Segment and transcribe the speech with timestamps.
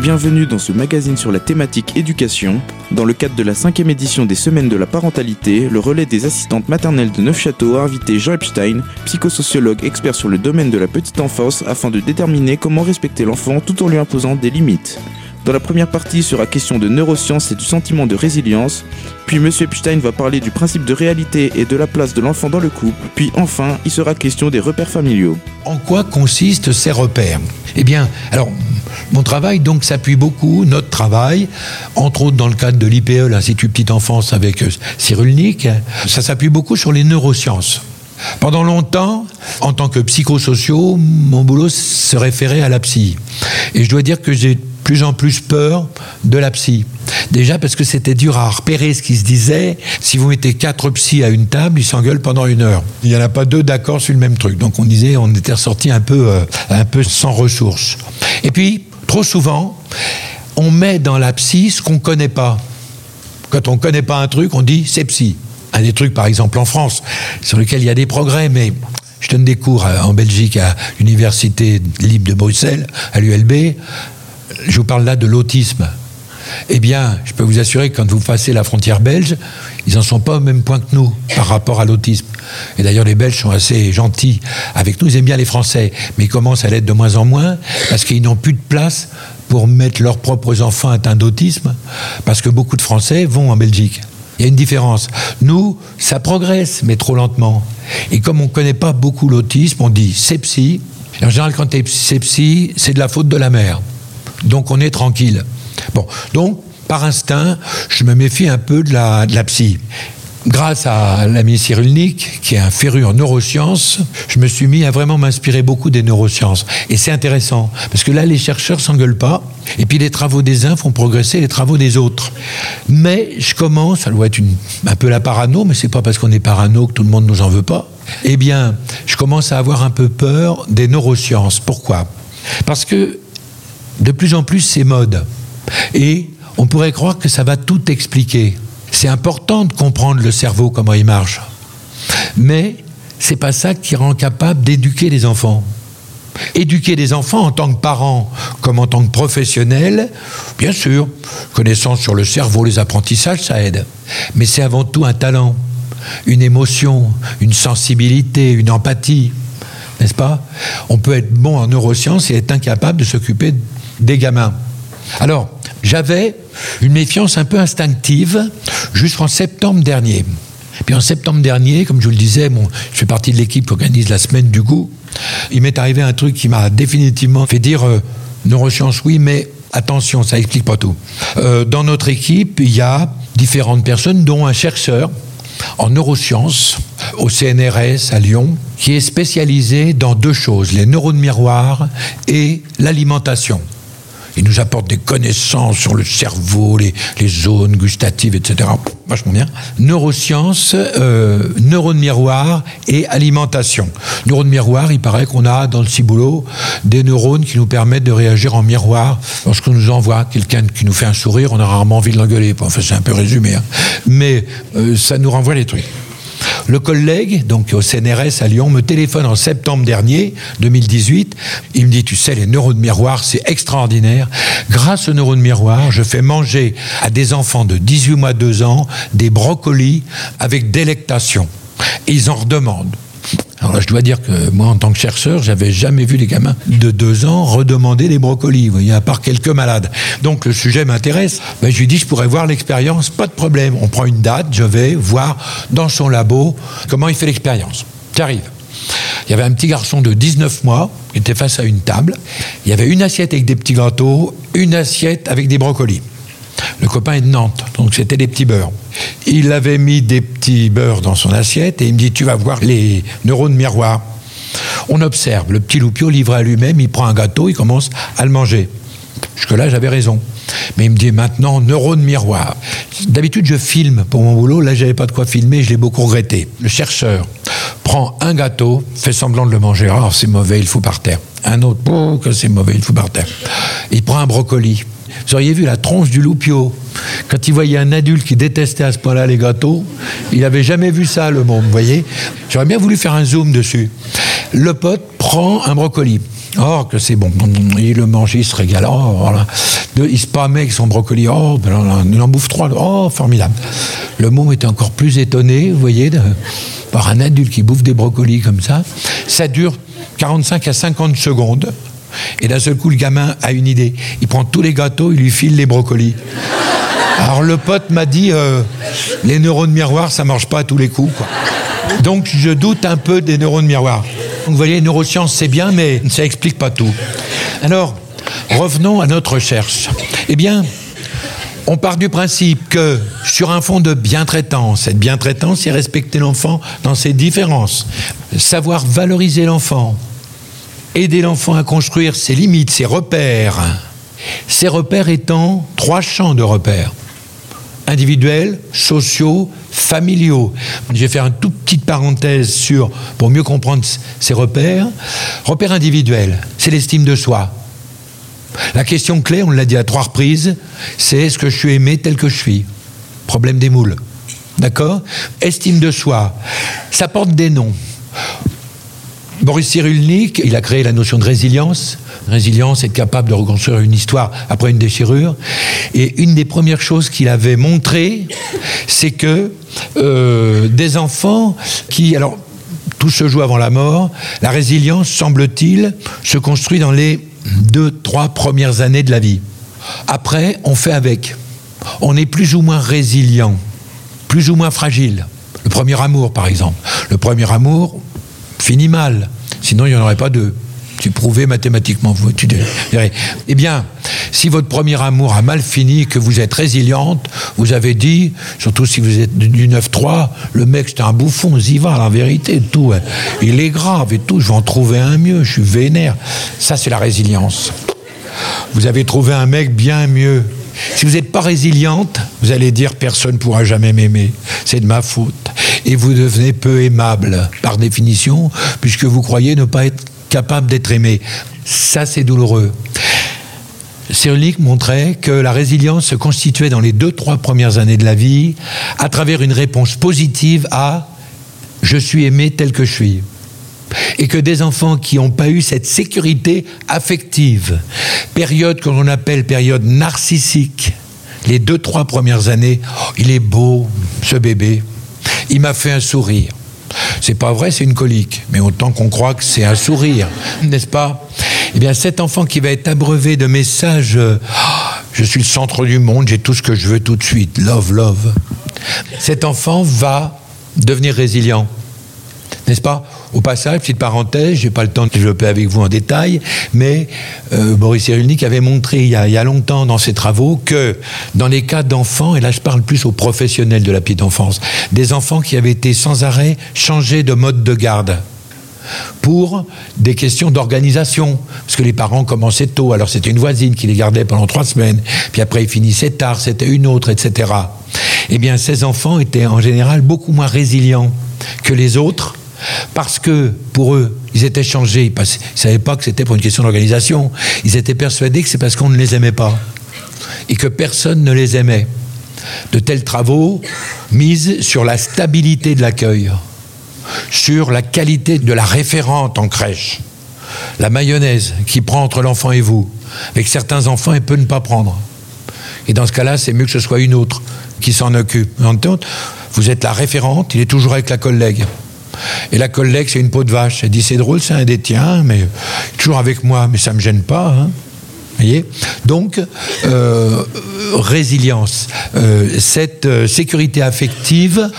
[0.00, 2.62] bienvenue dans ce magazine sur la thématique éducation.
[2.90, 6.24] Dans le cadre de la cinquième édition des Semaines de la parentalité, le relais des
[6.24, 10.88] assistantes maternelles de Neufchâteau a invité Jean Epstein, psychosociologue expert sur le domaine de la
[10.88, 14.98] petite enfance, afin de déterminer comment respecter l'enfant tout en lui imposant des limites.
[15.44, 18.84] Dans la première partie, il sera question de neurosciences et du sentiment de résilience.
[19.26, 19.50] Puis M.
[19.60, 22.68] Epstein va parler du principe de réalité et de la place de l'enfant dans le
[22.68, 23.08] couple.
[23.14, 25.38] Puis enfin, il sera question des repères familiaux.
[25.64, 27.40] En quoi consistent ces repères?
[27.74, 28.50] Eh bien, alors,
[29.12, 31.48] mon travail donc s'appuie beaucoup, notre travail,
[31.96, 35.68] entre autres dans le cadre de l'IPE, l'Institut Petite Enfance avec euh, Cyrulnik,
[36.06, 37.82] ça s'appuie beaucoup sur les neurosciences.
[38.40, 39.26] Pendant longtemps,
[39.62, 43.16] en tant que psychosociaux, mon boulot se référait à la psy.
[43.74, 44.58] Et je dois dire que j'ai
[44.90, 45.86] plus en plus peur
[46.24, 46.84] de la psy.
[47.30, 49.78] Déjà parce que c'était dur à repérer ce qui se disait.
[50.00, 52.82] Si vous mettez quatre psys à une table, ils s'engueulent pendant une heure.
[53.04, 54.58] Il n'y en a pas deux d'accord sur le même truc.
[54.58, 57.98] Donc on disait, on était ressorti un peu, euh, un peu sans ressources.
[58.42, 59.80] Et puis, trop souvent,
[60.56, 62.58] on met dans la psy ce qu'on ne connaît pas.
[63.50, 65.36] Quand on ne connaît pas un truc, on dit c'est psy.
[65.72, 67.04] Un des trucs, par exemple, en France,
[67.42, 68.72] sur lequel il y a des progrès, mais
[69.20, 73.76] je donne des cours en Belgique à l'Université libre de Bruxelles, à l'ULB
[74.66, 75.88] je vous parle là de l'autisme.
[76.68, 79.36] Eh bien, je peux vous assurer que quand vous passez la frontière belge,
[79.86, 82.26] ils n'en sont pas au même point que nous par rapport à l'autisme.
[82.78, 84.40] Et d'ailleurs, les Belges sont assez gentils
[84.74, 87.24] avec nous, ils aiment bien les Français, mais ils commencent à l'être de moins en
[87.24, 87.56] moins
[87.88, 89.08] parce qu'ils n'ont plus de place
[89.48, 91.74] pour mettre leurs propres enfants atteints d'autisme,
[92.24, 94.00] parce que beaucoup de Français vont en Belgique.
[94.38, 95.08] Il y a une différence.
[95.42, 97.62] Nous, ça progresse, mais trop lentement.
[98.12, 100.80] Et comme on ne connaît pas beaucoup l'autisme, on dit psy.
[101.22, 103.82] en général, quand c'est psy, c'est de la faute de la mère.
[104.44, 105.44] Donc on est tranquille.
[105.94, 106.60] Bon, donc
[106.90, 107.56] par instinct,
[107.88, 109.78] je me méfie un peu de la, psy.
[110.48, 114.90] Grâce à l'ami Cyrulnik, qui est un féru en neurosciences, je me suis mis à
[114.90, 116.66] vraiment m'inspirer beaucoup des neurosciences.
[116.88, 119.40] Et c'est intéressant, parce que là, les chercheurs s'engueulent pas,
[119.78, 122.32] et puis les travaux des uns font progresser les travaux des autres.
[122.88, 124.40] Mais je commence, ça doit être
[124.84, 127.26] un peu la parano, mais c'est pas parce qu'on est parano que tout le monde
[127.26, 127.88] nous en veut pas.
[128.24, 128.74] Eh bien,
[129.06, 131.60] je commence à avoir un peu peur des neurosciences.
[131.60, 132.08] Pourquoi?
[132.66, 133.20] Parce que
[134.00, 135.24] de plus en plus c'est mode.
[135.94, 138.56] Et on pourrait croire que ça va tout expliquer.
[138.90, 141.40] C'est important de comprendre le cerveau, comment il marche.
[142.36, 142.76] Mais
[143.18, 145.62] c'est pas ça qui rend capable d'éduquer les enfants.
[146.54, 148.30] Éduquer des enfants en tant que parents
[148.60, 150.10] comme en tant que professionnels,
[150.58, 151.08] bien sûr,
[151.52, 153.84] connaissance sur le cerveau, les apprentissages, ça aide.
[154.34, 155.54] Mais c'est avant tout un talent,
[156.26, 159.32] une émotion, une sensibilité, une empathie,
[160.00, 160.42] n'est-ce pas?
[160.88, 163.54] On peut être bon en neurosciences et être incapable de s'occuper
[164.00, 164.54] des gamins.
[165.18, 165.50] Alors,
[165.82, 166.34] j'avais
[166.82, 168.50] une méfiance un peu instinctive
[168.92, 170.24] jusqu'en septembre dernier.
[170.86, 173.66] Puis en septembre dernier, comme je vous le disais, bon, je fais partie de l'équipe
[173.66, 174.90] qui organise la semaine du goût.
[175.50, 177.84] Il m'est arrivé un truc qui m'a définitivement fait dire
[178.46, 180.94] neurosciences oui, mais attention, ça explique pas tout.
[181.36, 185.10] Euh, dans notre équipe, il y a différentes personnes, dont un chercheur
[185.78, 186.78] en neurosciences
[187.18, 191.88] au CNRS à Lyon, qui est spécialisé dans deux choses, les neurones miroirs
[192.28, 193.60] et l'alimentation.
[194.40, 196.94] Il nous apporte des connaissances sur le cerveau, les,
[197.28, 198.70] zones gustatives, etc.
[199.06, 199.44] Vachement bien.
[199.78, 203.90] Neurosciences, euh, neurones miroirs et alimentation.
[204.24, 206.46] Neurones miroirs, il paraît qu'on a dans le ciboulot
[206.84, 209.20] des neurones qui nous permettent de réagir en miroir.
[209.44, 212.54] Lorsqu'on nous envoie quelqu'un qui nous fait un sourire, on a rarement envie de l'engueuler.
[212.58, 213.56] Enfin, c'est un peu résumé.
[213.56, 213.62] Hein.
[214.06, 215.84] Mais euh, ça nous renvoie les trucs.
[216.70, 221.34] Le collègue, donc au CNRS à Lyon, me téléphone en septembre dernier, 2018.
[221.74, 224.28] Il me dit, tu sais, les neurones miroirs, c'est extraordinaire.
[224.70, 228.86] Grâce aux neurones miroirs, je fais manger à des enfants de 18 mois, 2 ans,
[229.14, 230.04] des brocolis
[230.38, 231.48] avec délectation.
[232.06, 232.94] Ils en redemandent.
[233.60, 236.26] Alors là, je dois dire que moi, en tant que chercheur, j'avais jamais vu les
[236.26, 239.90] gamins de deux ans redemander des brocolis, vous voyez, à part quelques malades.
[240.22, 241.40] Donc le sujet m'intéresse.
[241.60, 243.76] Ben, je lui dis, je pourrais voir l'expérience, pas de problème.
[243.82, 245.36] On prend une date, je vais voir
[245.70, 246.56] dans son labo
[246.88, 247.84] comment il fait l'expérience.
[248.16, 248.42] J'arrive.
[249.26, 252.16] Il y avait un petit garçon de 19 mois qui était face à une table.
[252.64, 256.00] Il y avait une assiette avec des petits gâteaux, une assiette avec des brocolis.
[256.80, 258.72] Le copain est de Nantes, donc c'était des petits beurres.
[259.26, 262.36] Il avait mis des petits beurres dans son assiette et il me dit Tu vas
[262.36, 264.02] voir les neurones miroirs.
[264.88, 268.24] On observe, le petit loupio livré à lui-même, il prend un gâteau, il commence à
[268.24, 268.68] le manger.
[269.36, 270.20] Jusque-là, j'avais raison.
[270.76, 272.56] Mais il me dit maintenant, neurones miroirs.
[273.08, 274.60] D'habitude, je filme pour mon boulot.
[274.60, 276.48] Là, j'avais pas de quoi filmer, je l'ai beaucoup regretté.
[276.60, 277.26] Le chercheur
[277.84, 279.88] prend un gâteau, fait semblant de le manger.
[279.90, 281.18] Ah, c'est mauvais, il faut par terre.
[281.44, 283.26] Un autre, oh, que c'est mauvais, il faut par terre.
[283.90, 284.84] Il prend un brocoli.
[285.26, 286.74] Vous auriez vu la tronche du loupio.
[287.28, 289.84] Quand il voyait un adulte qui détestait à ce point-là les gâteaux,
[290.32, 292.04] il n'avait jamais vu ça, le monde, vous voyez
[292.48, 293.90] J'aurais bien voulu faire un zoom dessus.
[294.52, 296.20] Le pote prend un brocoli.
[296.58, 297.30] Oh, que c'est bon.
[297.78, 298.86] Il le mange, il se régale.
[298.88, 299.46] Oh, voilà.
[299.96, 301.28] il se pammait avec son brocoli.
[301.28, 302.68] Oh, ben, il en bouffe trois.
[302.76, 303.54] Oh, formidable.
[304.18, 306.10] Le môme était encore plus étonné, vous voyez,
[306.90, 308.82] par un adulte qui bouffe des brocolis comme ça.
[309.28, 309.74] Ça dure
[310.18, 311.72] 45 à 50 secondes.
[312.40, 313.94] Et d'un seul coup, le gamin a une idée.
[314.20, 316.14] Il prend tous les gâteaux, il lui file les brocolis.
[317.18, 318.62] Alors le pote m'a dit, euh,
[319.24, 321.12] les neurones miroirs, ça marche pas à tous les coups.
[322.02, 324.02] Donc je doute un peu des neurones miroirs.
[324.02, 326.92] Donc vous voyez, neurosciences, c'est bien, mais ça explique pas tout.
[327.62, 327.94] Alors,
[328.50, 329.88] revenons à notre recherche.
[330.28, 330.64] Eh bien,
[331.66, 336.60] on part du principe que sur un fond de bien-traitance, cette bien-traitance, c'est respecter l'enfant
[336.82, 337.86] dans ses différences,
[338.36, 339.94] savoir valoriser l'enfant,
[340.94, 343.60] aider l'enfant à construire ses limites, ses repères.
[344.48, 346.92] Ces repères étant trois champs de repères
[347.90, 350.54] individuels, sociaux, familiaux.
[350.94, 352.88] Je vais faire une toute petite parenthèse sur,
[353.18, 353.84] pour mieux comprendre
[354.20, 354.86] ces repères.
[355.44, 357.52] Repères individuels, c'est l'estime de soi.
[358.74, 360.56] La question clé, on l'a dit à trois reprises,
[360.98, 362.64] c'est est-ce que je suis aimé tel que je suis?
[363.26, 363.96] Problème des moules.
[364.58, 365.02] D'accord?
[365.40, 366.36] Estime de soi.
[366.92, 367.72] Ça porte des noms.
[369.42, 371.98] Boris Cyrulnik, il a créé la notion de résilience.
[372.28, 375.34] Résilience, être capable de reconstruire une histoire après une déchirure.
[375.94, 378.26] Et une des premières choses qu'il avait montré,
[378.86, 379.50] c'est que
[379.96, 381.56] euh, des enfants
[381.88, 382.36] qui, alors,
[382.98, 384.10] tout se joue avant la mort.
[384.42, 387.26] La résilience, semble-t-il, se construit dans les
[387.62, 389.40] deux, trois premières années de la vie.
[390.06, 391.34] Après, on fait avec.
[392.02, 393.56] On est plus ou moins résilient,
[394.28, 395.26] plus ou moins fragile.
[395.64, 396.76] Le premier amour, par exemple.
[397.08, 398.00] Le premier amour
[398.60, 399.28] finit mal.
[399.62, 400.54] Sinon, il n'y en aurait pas deux.
[401.00, 402.12] Tu prouvais mathématiquement.
[402.12, 402.46] Vous, tu.
[403.48, 403.86] Eh bien,
[404.32, 407.26] si votre premier amour a mal fini, que vous êtes résiliente,
[407.56, 411.78] vous avez dit, surtout si vous êtes du 9-3, le mec c'est un bouffon, y
[411.78, 412.92] va, la vérité, tout.
[412.94, 413.00] Hein.
[413.40, 416.16] Il est grave et tout, je vais en trouver un mieux, je suis vénère.
[416.58, 417.72] Ça, c'est la résilience.
[418.74, 420.44] Vous avez trouvé un mec bien mieux.
[420.96, 424.32] Si vous n'êtes pas résiliente, vous allez dire personne ne pourra jamais m'aimer.
[424.64, 425.50] C'est de ma faute.
[425.84, 428.50] Et vous devenez peu aimable, par définition,
[428.80, 431.20] puisque vous croyez ne pas être capable d'être aimé.
[431.64, 432.72] Ça, c'est douloureux.
[434.12, 438.14] Cyrulnik montrait que la résilience se constituait dans les deux, trois premières années de la
[438.14, 438.54] vie
[438.98, 441.08] à travers une réponse positive à
[441.82, 443.22] je suis aimé tel que je suis.
[444.18, 447.80] Et que des enfants qui n'ont pas eu cette sécurité affective,
[448.34, 450.92] période que l'on appelle période narcissique,
[451.48, 453.88] les deux, trois premières années, oh, il est beau,
[454.22, 454.82] ce bébé,
[455.50, 456.52] il m'a fait un sourire.
[457.20, 458.42] C'est pas vrai, c'est une colique.
[458.50, 460.26] Mais autant qu'on croit que c'est un sourire,
[460.62, 461.28] n'est-ce pas?
[461.74, 464.38] Eh bien, cet enfant qui va être abreuvé de messages euh,
[465.12, 467.58] Je suis le centre du monde, j'ai tout ce que je veux tout de suite,
[467.58, 468.32] love, love.
[469.18, 470.40] Cet enfant va
[470.76, 471.68] devenir résilient
[472.70, 475.80] n'est-ce pas Au passage, petite parenthèse, je n'ai pas le temps de développer avec vous
[475.80, 476.40] en détail,
[476.72, 477.08] mais
[477.52, 480.96] euh, Boris Cyrulnik avait montré il y, a, longtemps dans ses travaux que
[481.34, 484.60] dans les cas d'enfants, et là je parle plus aux professionnels de la petite enfance,
[484.92, 488.18] des enfants qui avaient été sans arrêt changés de mode de garde
[489.20, 491.38] pour des questions d'organisation.
[491.66, 494.64] Parce que les parents commençaient tôt, alors c'était une voisine qui les gardait pendant trois
[494.64, 495.00] semaines,
[495.32, 497.52] puis après ils finissaient tard, c'était une autre, etc.
[498.28, 501.10] Eh bien, ces enfants étaient en général beaucoup moins résilients
[501.64, 502.36] que les autres,
[502.94, 505.24] parce que pour eux, ils étaient changés, ils ne
[505.54, 507.30] savaient pas que c'était pour une question d'organisation,
[507.64, 509.58] ils étaient persuadés que c'est parce qu'on ne les aimait pas,
[510.48, 511.86] et que personne ne les aimait.
[512.72, 513.60] De tels travaux
[514.12, 516.30] misent sur la stabilité de l'accueil,
[517.30, 520.00] sur la qualité de la référente en crèche,
[520.78, 522.90] la mayonnaise qui prend entre l'enfant et vous.
[523.32, 524.98] Avec certains enfants, elle peut ne pas prendre.
[525.88, 527.42] Et dans ce cas-là, c'est mieux que ce soit une autre
[527.80, 528.50] qui s'en occupe.
[529.52, 531.64] Vous êtes la référente, il est toujours avec la collègue.
[532.52, 533.84] Et la collègue, c'est une peau de vache.
[533.84, 535.48] Elle dit c'est drôle, c'est un des tiens, mais
[535.96, 537.54] toujours avec moi, mais ça ne me gêne pas.
[537.58, 537.70] Hein.
[538.36, 538.64] Voyez?
[539.04, 539.40] Donc,
[539.84, 540.42] euh,
[540.94, 541.88] résilience.
[542.14, 544.70] Euh, cette euh, sécurité affective,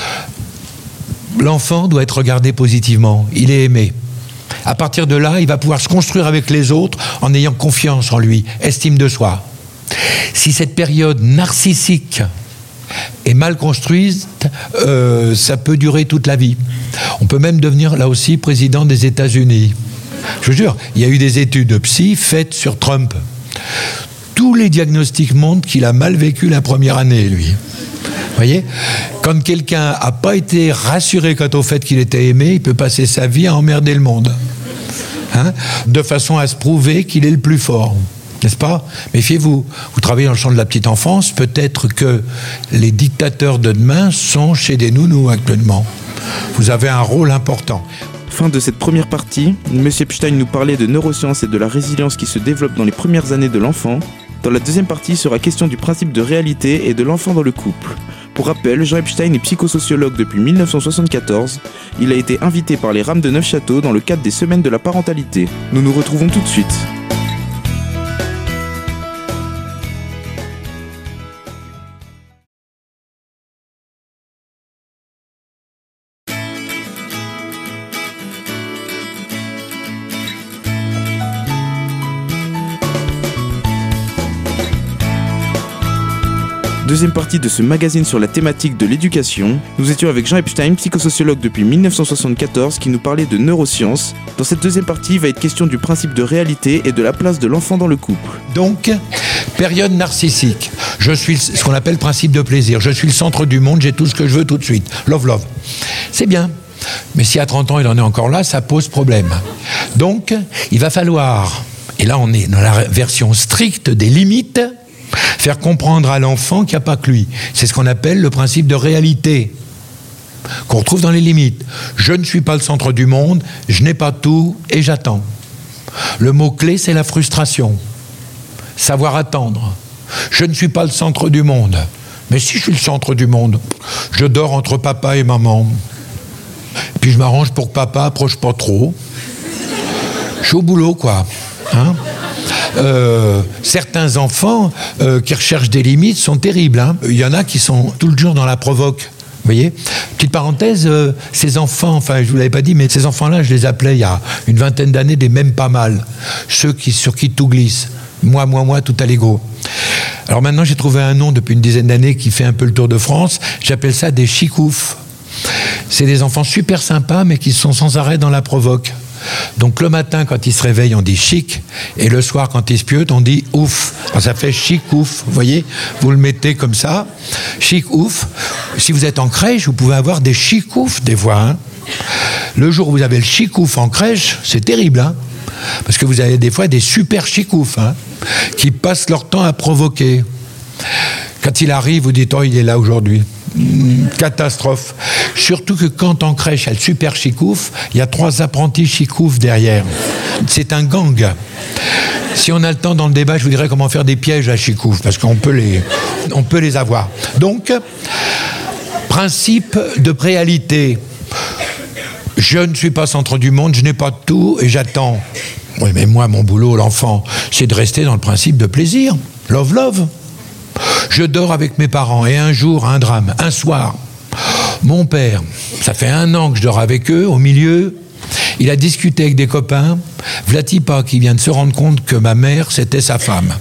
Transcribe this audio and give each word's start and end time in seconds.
l'enfant 1.40 1.88
doit 1.88 2.02
être 2.02 2.18
regardé 2.18 2.54
positivement. 2.54 3.28
Il 3.34 3.52
est 3.52 3.66
aimé. 3.66 3.94
À 4.66 4.74
partir 4.74 5.06
de 5.06 5.16
là, 5.16 5.40
il 5.40 5.48
va 5.48 5.58
pouvoir 5.58 5.80
se 5.80 5.88
construire 5.88 6.26
avec 6.26 6.50
les 6.50 6.72
autres 6.72 6.98
en 7.22 7.34
ayant 7.34 7.54
confiance 7.54 8.12
en 8.12 8.18
lui, 8.18 8.46
estime 8.62 8.98
de 8.98 9.08
soi. 9.08 9.44
Si 10.34 10.52
cette 10.54 10.76
période 10.76 11.22
narcissique 11.22 12.24
est 13.26 13.34
mal 13.34 13.58
construite, 13.58 14.28
euh, 14.86 15.36
ça 15.36 15.58
peut 15.58 15.78
durer 15.78 16.06
toute 16.06 16.28
la 16.28 16.36
vie. 16.36 16.58
On 17.22 17.26
peut 17.26 17.40
même 17.40 17.60
devenir 17.60 17.96
là 17.98 18.08
aussi 18.08 18.38
président 18.38 18.86
des 18.86 19.06
États-Unis. 19.06 19.74
Je 20.42 20.52
vous 20.52 20.58
jure, 20.58 20.78
il 20.96 21.02
y 21.02 21.06
a 21.06 21.08
eu 21.08 21.18
des 21.18 21.40
études 21.40 21.68
de 21.68 21.78
psy 21.78 22.16
faites 22.16 22.54
sur 22.54 22.78
Trump. 22.78 23.14
Tous 24.36 24.56
les 24.56 24.70
diagnostics 24.70 25.34
montrent 25.34 25.68
qu'il 25.68 25.86
a 25.86 25.94
mal 25.94 26.16
vécu 26.16 26.50
la 26.50 26.62
première 26.62 26.98
année, 26.98 27.30
lui. 27.30 27.46
Vous 27.46 28.38
voyez 28.38 28.66
Quand 29.24 29.42
quelqu'un 29.44 29.92
n'a 29.92 30.12
pas 30.12 30.36
été 30.36 30.72
rassuré 30.72 31.36
quant 31.36 31.50
au 31.54 31.64
fait 31.64 31.84
qu'il 31.84 32.00
était 32.00 32.26
aimé, 32.28 32.54
il 32.54 32.62
peut 32.62 32.74
passer 32.74 33.06
sa 33.06 33.28
vie 33.28 33.48
à 33.48 33.56
emmerder 33.56 33.94
le 33.94 34.00
monde. 34.00 34.34
Hein 35.34 35.54
de 35.88 36.02
façon 36.02 36.38
à 36.38 36.48
se 36.48 36.56
prouver 36.56 37.06
qu'il 37.06 37.26
est 37.26 37.32
le 37.32 37.38
plus 37.38 37.58
fort 37.58 37.96
n'est-ce 38.44 38.58
pas 38.58 38.86
Méfiez-vous. 39.14 39.66
Vous 39.94 40.02
travaillez 40.02 40.26
dans 40.26 40.34
le 40.34 40.38
champ 40.38 40.52
de 40.52 40.58
la 40.58 40.66
petite 40.66 40.88
enfance, 40.88 41.32
peut-être 41.32 41.88
que 41.88 42.24
les 42.72 42.92
dictateurs 42.92 43.60
de 43.60 43.72
demain 43.72 44.12
sont 44.12 44.54
chez 44.54 44.78
des 44.78 44.92
nounous 44.92 45.30
actuellement. 45.30 45.86
Vous 46.56 46.70
avez 46.70 46.90
un 46.90 47.02
rôle 47.02 47.32
important. 47.32 47.84
Fin 48.30 48.50
de 48.50 48.60
cette 48.60 48.78
première 48.78 49.08
partie, 49.08 49.56
M. 49.74 49.88
Epstein 50.00 50.32
nous 50.32 50.46
parlait 50.46 50.78
de 50.78 50.88
neurosciences 50.88 51.44
et 51.44 51.48
de 51.48 51.58
la 51.58 51.68
résilience 51.68 52.16
qui 52.16 52.26
se 52.26 52.40
développe 52.40 52.76
dans 52.76 52.86
les 52.86 52.92
premières 52.92 53.34
années 53.34 53.50
de 53.50 53.60
l'enfant. 53.60 54.00
Dans 54.44 54.50
la 54.50 54.60
deuxième 54.60 54.86
partie 54.86 55.16
sera 55.16 55.38
question 55.38 55.68
du 55.68 55.78
principe 55.78 56.12
de 56.12 56.22
réalité 56.22 56.88
et 56.88 56.94
de 56.94 57.04
l'enfant 57.04 57.34
dans 57.34 57.44
le 57.44 57.52
couple. 57.52 57.96
Pour 58.34 58.48
rappel, 58.48 58.84
Jean 58.84 58.98
Epstein 58.98 59.34
est 59.34 59.40
psychosociologue 59.40 60.16
depuis 60.16 60.40
1974. 60.40 61.60
Il 62.00 62.12
a 62.12 62.16
été 62.16 62.40
invité 62.42 62.78
par 62.78 62.94
les 62.94 63.02
Rames 63.02 63.22
de 63.22 63.30
Neufchâteau 63.30 63.82
dans 63.82 63.92
le 63.92 64.00
cadre 64.00 64.24
des 64.24 64.32
Semaines 64.32 64.62
de 64.62 64.70
la 64.70 64.80
parentalité. 64.80 65.48
Nous 65.74 65.82
nous 65.82 65.92
retrouvons 65.92 66.28
tout 66.28 66.40
de 66.40 66.48
suite. 66.48 66.74
Deuxième 86.92 87.14
partie 87.14 87.40
de 87.40 87.48
ce 87.48 87.62
magazine 87.62 88.04
sur 88.04 88.20
la 88.20 88.28
thématique 88.28 88.76
de 88.76 88.86
l'éducation. 88.86 89.62
Nous 89.80 89.92
étions 89.92 90.10
avec 90.10 90.28
Jean 90.28 90.36
Epstein, 90.36 90.76
psychosociologue 90.76 91.40
depuis 91.40 91.64
1974, 91.64 92.80
qui 92.80 92.90
nous 92.90 93.00
parlait 93.00 93.26
de 93.26 93.38
neurosciences. 93.38 94.14
Dans 94.38 94.44
cette 94.44 94.62
deuxième 94.62 94.84
partie, 94.84 95.14
il 95.14 95.22
va 95.22 95.30
être 95.30 95.40
question 95.40 95.68
du 95.68 95.78
principe 95.78 96.14
de 96.14 96.22
réalité 96.22 96.82
et 96.84 96.92
de 96.92 97.02
la 97.02 97.14
place 97.14 97.40
de 97.40 97.48
l'enfant 97.48 97.78
dans 97.78 97.88
le 97.88 97.96
couple. 97.96 98.30
Donc, 98.56 98.92
période 99.56 99.94
narcissique. 99.94 100.70
Je 101.00 101.14
suis 101.14 101.38
ce 101.38 101.64
qu'on 101.64 101.74
appelle 101.74 101.98
principe 101.98 102.34
de 102.34 102.42
plaisir. 102.42 102.82
Je 102.82 102.90
suis 102.92 103.08
le 103.08 103.14
centre 103.14 103.46
du 103.46 103.62
monde, 103.62 103.82
j'ai 103.82 103.94
tout 103.94 104.06
ce 104.06 104.14
que 104.14 104.28
je 104.28 104.40
veux 104.40 104.46
tout 104.46 104.58
de 104.58 104.64
suite. 104.66 104.92
Love, 105.08 105.28
love. 105.28 105.46
C'est 106.12 106.28
bien. 106.28 106.50
Mais 107.16 107.24
si 107.24 107.40
à 107.40 107.46
30 107.46 107.72
ans 107.72 107.80
il 107.80 107.88
en 107.88 107.98
est 107.98 108.02
encore 108.02 108.28
là, 108.28 108.44
ça 108.44 108.60
pose 108.60 108.90
problème. 108.90 109.30
Donc, 109.96 110.34
il 110.74 110.80
va 110.80 110.90
falloir, 110.90 111.64
et 112.00 112.06
là 112.06 112.20
on 112.20 112.34
est 112.34 112.48
dans 112.48 112.60
la 112.60 112.84
version 112.84 113.34
stricte 113.34 113.90
des 113.90 114.10
limites, 114.10 114.60
Faire 115.12 115.60
comprendre 115.60 116.10
à 116.10 116.20
l'enfant 116.20 116.64
qu'il 116.64 116.74
n'y 116.74 116.84
a 116.84 116.86
pas 116.86 116.98
que 116.98 117.12
lui. 117.12 117.28
C'est 117.54 117.68
ce 117.68 117.74
qu'on 117.74 117.86
appelle 117.86 118.22
le 118.22 118.30
principe 118.30 118.68
de 118.68 118.76
réalité, 118.76 119.54
qu'on 120.68 120.80
retrouve 120.80 121.02
dans 121.02 121.12
les 121.12 121.22
limites. 121.22 121.64
Je 121.96 122.14
ne 122.14 122.24
suis 122.24 122.42
pas 122.42 122.56
le 122.56 122.62
centre 122.62 122.92
du 122.92 123.06
monde, 123.06 123.44
je 123.68 123.84
n'ai 123.84 123.94
pas 123.94 124.12
tout 124.12 124.56
et 124.70 124.82
j'attends. 124.82 125.24
Le 126.20 126.32
mot-clé, 126.32 126.78
c'est 126.78 126.94
la 126.94 127.04
frustration. 127.04 127.78
Savoir 128.78 129.16
attendre. 129.16 129.74
Je 130.30 130.46
ne 130.46 130.54
suis 130.54 130.70
pas 130.70 130.84
le 130.84 130.90
centre 130.90 131.30
du 131.30 131.44
monde. 131.44 131.78
Mais 132.30 132.40
si 132.40 132.58
je 132.58 132.64
suis 132.64 132.72
le 132.72 132.78
centre 132.78 133.14
du 133.14 133.28
monde, 133.28 133.60
je 134.12 134.26
dors 134.26 134.54
entre 134.54 134.78
papa 134.78 135.18
et 135.18 135.24
maman. 135.24 135.68
Puis 137.02 137.12
je 137.12 137.18
m'arrange 137.18 137.52
pour 137.52 137.68
que 137.68 137.74
papa 137.74 138.06
approche 138.06 138.38
pas 138.38 138.54
trop. 138.54 138.94
Je 140.42 140.48
suis 140.48 140.56
au 140.56 140.62
boulot, 140.62 140.96
quoi. 140.96 141.26
Hein 141.74 141.96
euh, 142.78 143.42
certains 143.64 144.18
enfants 144.18 144.72
euh, 145.02 145.20
qui 145.20 145.34
recherchent 145.34 145.70
des 145.70 145.84
limites 145.84 146.18
sont 146.18 146.38
terribles. 146.38 146.80
Hein. 146.80 146.96
Il 147.04 147.16
y 147.16 147.26
en 147.26 147.34
a 147.34 147.44
qui 147.44 147.60
sont 147.60 147.92
tout 148.00 148.08
le 148.08 148.18
jour 148.18 148.34
dans 148.34 148.46
la 148.46 148.58
provoque. 148.58 149.10
Vous 149.44 149.48
voyez 149.48 149.74
Petite 150.18 150.32
parenthèse, 150.32 150.86
euh, 150.86 151.14
ces 151.32 151.58
enfants, 151.58 151.96
enfin 151.96 152.18
je 152.18 152.22
ne 152.22 152.28
vous 152.28 152.38
l'avais 152.38 152.52
pas 152.52 152.62
dit, 152.62 152.76
mais 152.76 152.88
ces 152.90 153.08
enfants-là, 153.08 153.42
je 153.42 153.50
les 153.50 153.66
appelais 153.66 153.96
il 153.96 154.00
y 154.00 154.04
a 154.04 154.22
une 154.48 154.58
vingtaine 154.58 154.92
d'années 154.92 155.16
des 155.16 155.30
même 155.30 155.54
pas 155.54 155.68
mal. 155.68 156.06
Ceux 156.48 156.74
qui, 156.74 156.92
sur 156.92 157.16
qui 157.16 157.32
tout 157.32 157.48
glisse. 157.48 157.88
Moi, 158.24 158.46
moi, 158.46 158.64
moi, 158.64 158.82
tout 158.82 158.96
à 159.00 159.06
l'ego. 159.06 159.42
Alors 160.28 160.44
maintenant, 160.44 160.64
j'ai 160.64 160.76
trouvé 160.76 161.02
un 161.02 161.16
nom 161.16 161.32
depuis 161.32 161.54
une 161.54 161.62
dizaine 161.62 161.88
d'années 161.88 162.16
qui 162.16 162.30
fait 162.30 162.44
un 162.44 162.54
peu 162.54 162.66
le 162.66 162.74
tour 162.74 162.88
de 162.88 162.98
France. 162.98 163.40
J'appelle 163.64 163.94
ça 163.94 164.12
des 164.12 164.28
chicoufs. 164.28 164.96
C'est 165.90 166.06
des 166.06 166.22
enfants 166.22 166.44
super 166.44 166.82
sympas, 166.82 167.24
mais 167.24 167.38
qui 167.38 167.52
sont 167.52 167.74
sans 167.74 167.98
arrêt 167.98 168.18
dans 168.18 168.30
la 168.30 168.42
provoque. 168.42 168.94
Donc 169.58 169.82
le 169.82 169.90
matin, 169.90 170.26
quand 170.26 170.46
il 170.46 170.54
se 170.54 170.64
réveille, 170.64 170.96
on 170.96 171.02
dit 171.02 171.16
chic, 171.16 171.62
et 171.98 172.10
le 172.10 172.22
soir, 172.22 172.50
quand 172.50 172.70
il 172.70 172.78
se 172.78 172.84
pieute, 172.84 173.12
on 173.12 173.22
dit 173.22 173.44
ouf. 173.54 173.94
ça 174.20 174.34
fait 174.34 174.52
chic 174.52 174.82
ouf, 174.92 175.24
vous 175.26 175.34
voyez 175.34 175.66
Vous 176.02 176.12
le 176.12 176.18
mettez 176.18 176.56
comme 176.56 176.74
ça, 176.74 177.08
chic 177.60 177.90
ouf. 177.92 178.28
Si 178.78 178.92
vous 178.92 179.06
êtes 179.06 179.20
en 179.20 179.30
crèche, 179.30 179.66
vous 179.68 179.74
pouvez 179.74 179.96
avoir 179.96 180.22
des 180.22 180.34
chic 180.34 180.76
ouf 180.76 181.02
des 181.04 181.16
fois. 181.16 181.42
Hein. 181.42 181.58
le 182.56 182.72
jour 182.72 182.90
où 182.90 182.92
vous 182.92 183.02
avez 183.02 183.18
le 183.18 183.24
chic 183.24 183.58
ouf 183.58 183.78
en 183.78 183.90
crèche, 183.90 184.38
c'est 184.44 184.64
terrible, 184.64 185.00
hein 185.00 185.16
parce 185.86 185.98
que 185.98 186.06
vous 186.06 186.22
avez 186.22 186.38
des 186.38 186.52
fois 186.52 186.68
des 186.68 186.80
super 186.80 187.28
chicoufs 187.28 187.78
hein, 187.78 187.96
qui 188.58 188.72
passent 188.72 189.10
leur 189.10 189.28
temps 189.28 189.44
à 189.44 189.54
provoquer. 189.54 190.24
Quand 191.42 191.62
il 191.62 191.72
arrive, 191.72 192.04
vous 192.04 192.12
dites 192.12 192.34
Oh, 192.34 192.44
il 192.44 192.58
est 192.58 192.64
là 192.64 192.80
aujourd'hui 192.80 193.24
catastrophe. 194.18 194.96
Surtout 195.42 195.76
que 195.76 195.86
quand 195.86 196.22
en 196.22 196.36
crèche, 196.36 196.66
il 196.66 196.68
y 196.68 196.70
a 196.70 196.74
le 196.74 196.80
super 196.80 197.16
chicouf, 197.16 197.72
il 197.96 197.98
y 197.98 198.02
a 198.02 198.06
trois 198.06 198.44
apprentis 198.44 198.86
chicouf 198.86 199.40
derrière. 199.40 199.84
C'est 200.46 200.72
un 200.72 200.84
gang. 200.84 201.34
Si 202.36 202.52
on 202.52 202.64
a 202.64 202.70
le 202.70 202.78
temps 202.78 202.94
dans 202.94 203.08
le 203.08 203.14
débat, 203.14 203.40
je 203.40 203.44
vous 203.46 203.50
dirais 203.50 203.68
comment 203.68 203.90
faire 203.90 204.06
des 204.06 204.16
pièges 204.16 204.50
à 204.50 204.56
chicouf, 204.56 205.02
parce 205.02 205.18
qu'on 205.18 205.36
peut 205.36 205.50
les, 205.50 205.82
peut 206.48 206.60
les 206.60 206.78
avoir. 206.78 207.10
Donc, 207.40 207.74
principe 209.10 209.80
de 209.98 210.16
réalité. 210.18 211.00
Je 212.38 212.60
ne 212.60 212.76
suis 212.76 212.92
pas 212.92 213.08
centre 213.08 213.40
du 213.40 213.50
monde, 213.50 213.74
je 213.74 213.82
n'ai 213.82 213.94
pas 213.94 214.12
tout 214.12 214.60
et 214.62 214.70
j'attends. 214.70 215.20
Oui, 215.80 215.90
mais 215.96 216.06
moi, 216.06 216.28
mon 216.28 216.44
boulot, 216.44 216.76
l'enfant, 216.76 217.24
c'est 217.50 217.66
de 217.66 217.74
rester 217.74 218.04
dans 218.04 218.14
le 218.14 218.20
principe 218.20 218.58
de 218.58 218.68
plaisir. 218.68 219.16
Love, 219.50 219.74
love. 219.74 220.08
Je 221.10 221.24
dors 221.24 221.52
avec 221.52 221.80
mes 221.80 221.88
parents 221.88 222.28
et 222.28 222.38
un 222.38 222.54
jour, 222.54 222.86
un 222.86 223.00
drame, 223.00 223.34
un 223.40 223.50
soir, 223.50 223.96
mon 224.84 225.06
père, 225.06 225.42
ça 225.82 225.94
fait 225.94 226.10
un 226.10 226.34
an 226.36 226.52
que 226.52 226.58
je 226.58 226.64
dors 226.64 226.80
avec 226.80 227.10
eux, 227.12 227.28
au 227.28 227.38
milieu, 227.38 227.96
il 228.60 228.70
a 228.70 228.76
discuté 228.76 229.24
avec 229.24 229.36
des 229.36 229.48
copains, 229.48 229.98
Vlatipa 230.48 231.04
qui 231.04 231.20
vient 231.20 231.36
de 231.36 231.40
se 231.40 231.50
rendre 231.50 231.74
compte 231.74 232.04
que 232.06 232.16
ma 232.16 232.36
mère, 232.36 232.72
c'était 232.72 233.02
sa 233.02 233.20
femme. 233.20 233.54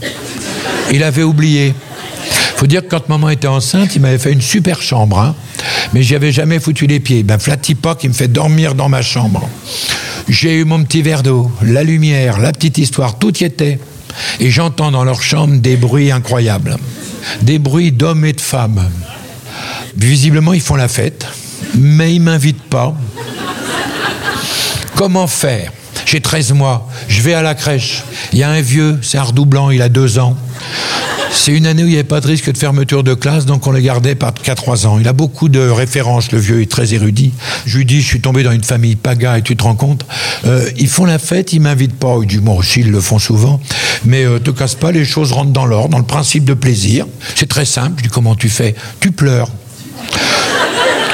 Il 0.93 1.03
avait 1.03 1.23
oublié. 1.23 1.75
Faut 2.57 2.67
dire 2.67 2.83
que 2.83 2.89
quand 2.89 3.09
maman 3.09 3.31
était 3.31 3.47
enceinte, 3.49 3.97
il 3.97 4.03
m'avait 4.03 4.19
fait 4.19 4.33
une 4.33 4.43
super 4.43 4.83
chambre, 4.83 5.19
hein, 5.19 5.35
mais 5.95 6.03
j'y 6.03 6.15
avais 6.15 6.33
jamais 6.33 6.61
foutu 6.61 6.87
les 6.87 7.01
pieds. 7.01 7.23
Ben, 7.23 7.37
Vlatipa 7.37 7.95
qui 7.95 8.09
me 8.09 8.13
fait 8.13 8.29
dormir 8.29 8.75
dans 8.75 8.89
ma 8.89 9.01
chambre. 9.01 9.49
J'ai 10.29 10.57
eu 10.57 10.65
mon 10.65 10.83
petit 10.85 11.01
verre 11.01 11.23
d'eau, 11.23 11.51
la 11.63 11.83
lumière, 11.83 12.39
la 12.39 12.53
petite 12.53 12.77
histoire, 12.79 13.19
tout 13.19 13.37
y 13.39 13.45
était. 13.45 13.79
Et 14.41 14.51
j'entends 14.51 14.91
dans 14.91 15.05
leur 15.05 15.23
chambre 15.23 15.57
des 15.57 15.77
bruits 15.77 16.11
incroyables 16.11 16.77
des 17.43 17.59
bruits 17.59 17.93
d'hommes 17.93 18.25
et 18.25 18.33
de 18.33 18.41
femmes. 18.41 18.89
Visiblement, 19.97 20.53
ils 20.53 20.61
font 20.61 20.77
la 20.77 20.89
fête, 20.89 21.27
mais 21.77 22.15
ils 22.15 22.21
m'invitent 22.21 22.63
pas. 22.63 22.95
Comment 24.95 25.27
faire? 25.27 25.73
J'ai 26.07 26.21
13 26.21 26.53
mois, 26.53 26.89
je 27.09 27.23
vais 27.23 27.35
à 27.35 27.43
la 27.43 27.55
crèche. 27.55 28.03
Il 28.33 28.39
y 28.39 28.43
a 28.43 28.51
un 28.51 28.61
vieux, 28.61 28.99
c'est 29.03 29.19
un 29.19 29.23
redoublant, 29.23 29.71
il 29.71 29.81
a 29.81 29.89
deux 29.89 30.19
ans. 30.19 30.37
C'est 31.33 31.53
une 31.53 31.67
année 31.67 31.85
où 31.85 31.87
il 31.87 31.91
n'y 31.91 31.95
avait 31.95 32.05
pas 32.05 32.21
de 32.21 32.27
risque 32.27 32.51
de 32.51 32.59
fermeture 32.59 33.05
de 33.05 33.15
classe, 33.15 33.47
donc 33.47 33.67
on 33.67 33.71
le 33.71 33.81
gardait 33.81 34.17
qu'à 34.43 34.55
3 34.55 34.87
ans. 34.87 34.99
Il 34.99 35.07
a 35.07 35.13
beaucoup 35.13 35.49
de 35.49 35.61
références, 35.61 36.33
le 36.33 36.39
vieux 36.39 36.61
est 36.61 36.71
très 36.71 36.93
érudit. 36.93 37.33
Je 37.65 37.79
lui 37.79 37.85
dis, 37.85 38.01
je 38.01 38.07
suis 38.07 38.21
tombé 38.21 38.43
dans 38.43 38.51
une 38.51 38.65
famille 38.65 38.97
paga 38.97 39.39
et 39.39 39.43
tu 39.43 39.57
te 39.57 39.63
rends 39.63 39.77
compte, 39.77 40.05
euh, 40.47 40.69
ils 40.77 40.89
font 40.89 41.05
la 41.05 41.19
fête, 41.19 41.53
ils 41.53 41.61
m'invitent 41.61 41.99
pas. 41.99 42.19
Il 42.21 42.27
dit, 42.27 42.39
moi 42.39 42.57
aussi, 42.57 42.81
ils 42.81 42.91
le 42.91 43.01
font 43.01 43.21
souvent, 43.21 43.61
mais 44.05 44.25
euh, 44.25 44.41
te 44.41 44.51
casse 44.51 44.75
pas, 44.75 44.91
les 44.91 45.05
choses 45.05 45.31
rentrent 45.33 45.53
dans 45.53 45.67
l'ordre, 45.67 45.91
dans 45.91 45.99
le 45.99 46.05
principe 46.05 46.45
de 46.45 46.55
plaisir. 46.55 47.07
C'est 47.37 47.49
très 47.49 47.65
simple. 47.65 47.95
Je 47.99 48.03
dis, 48.03 48.09
comment 48.09 48.35
tu 48.35 48.49
fais? 48.49 48.75
Tu 48.99 49.13
pleures. 49.13 49.49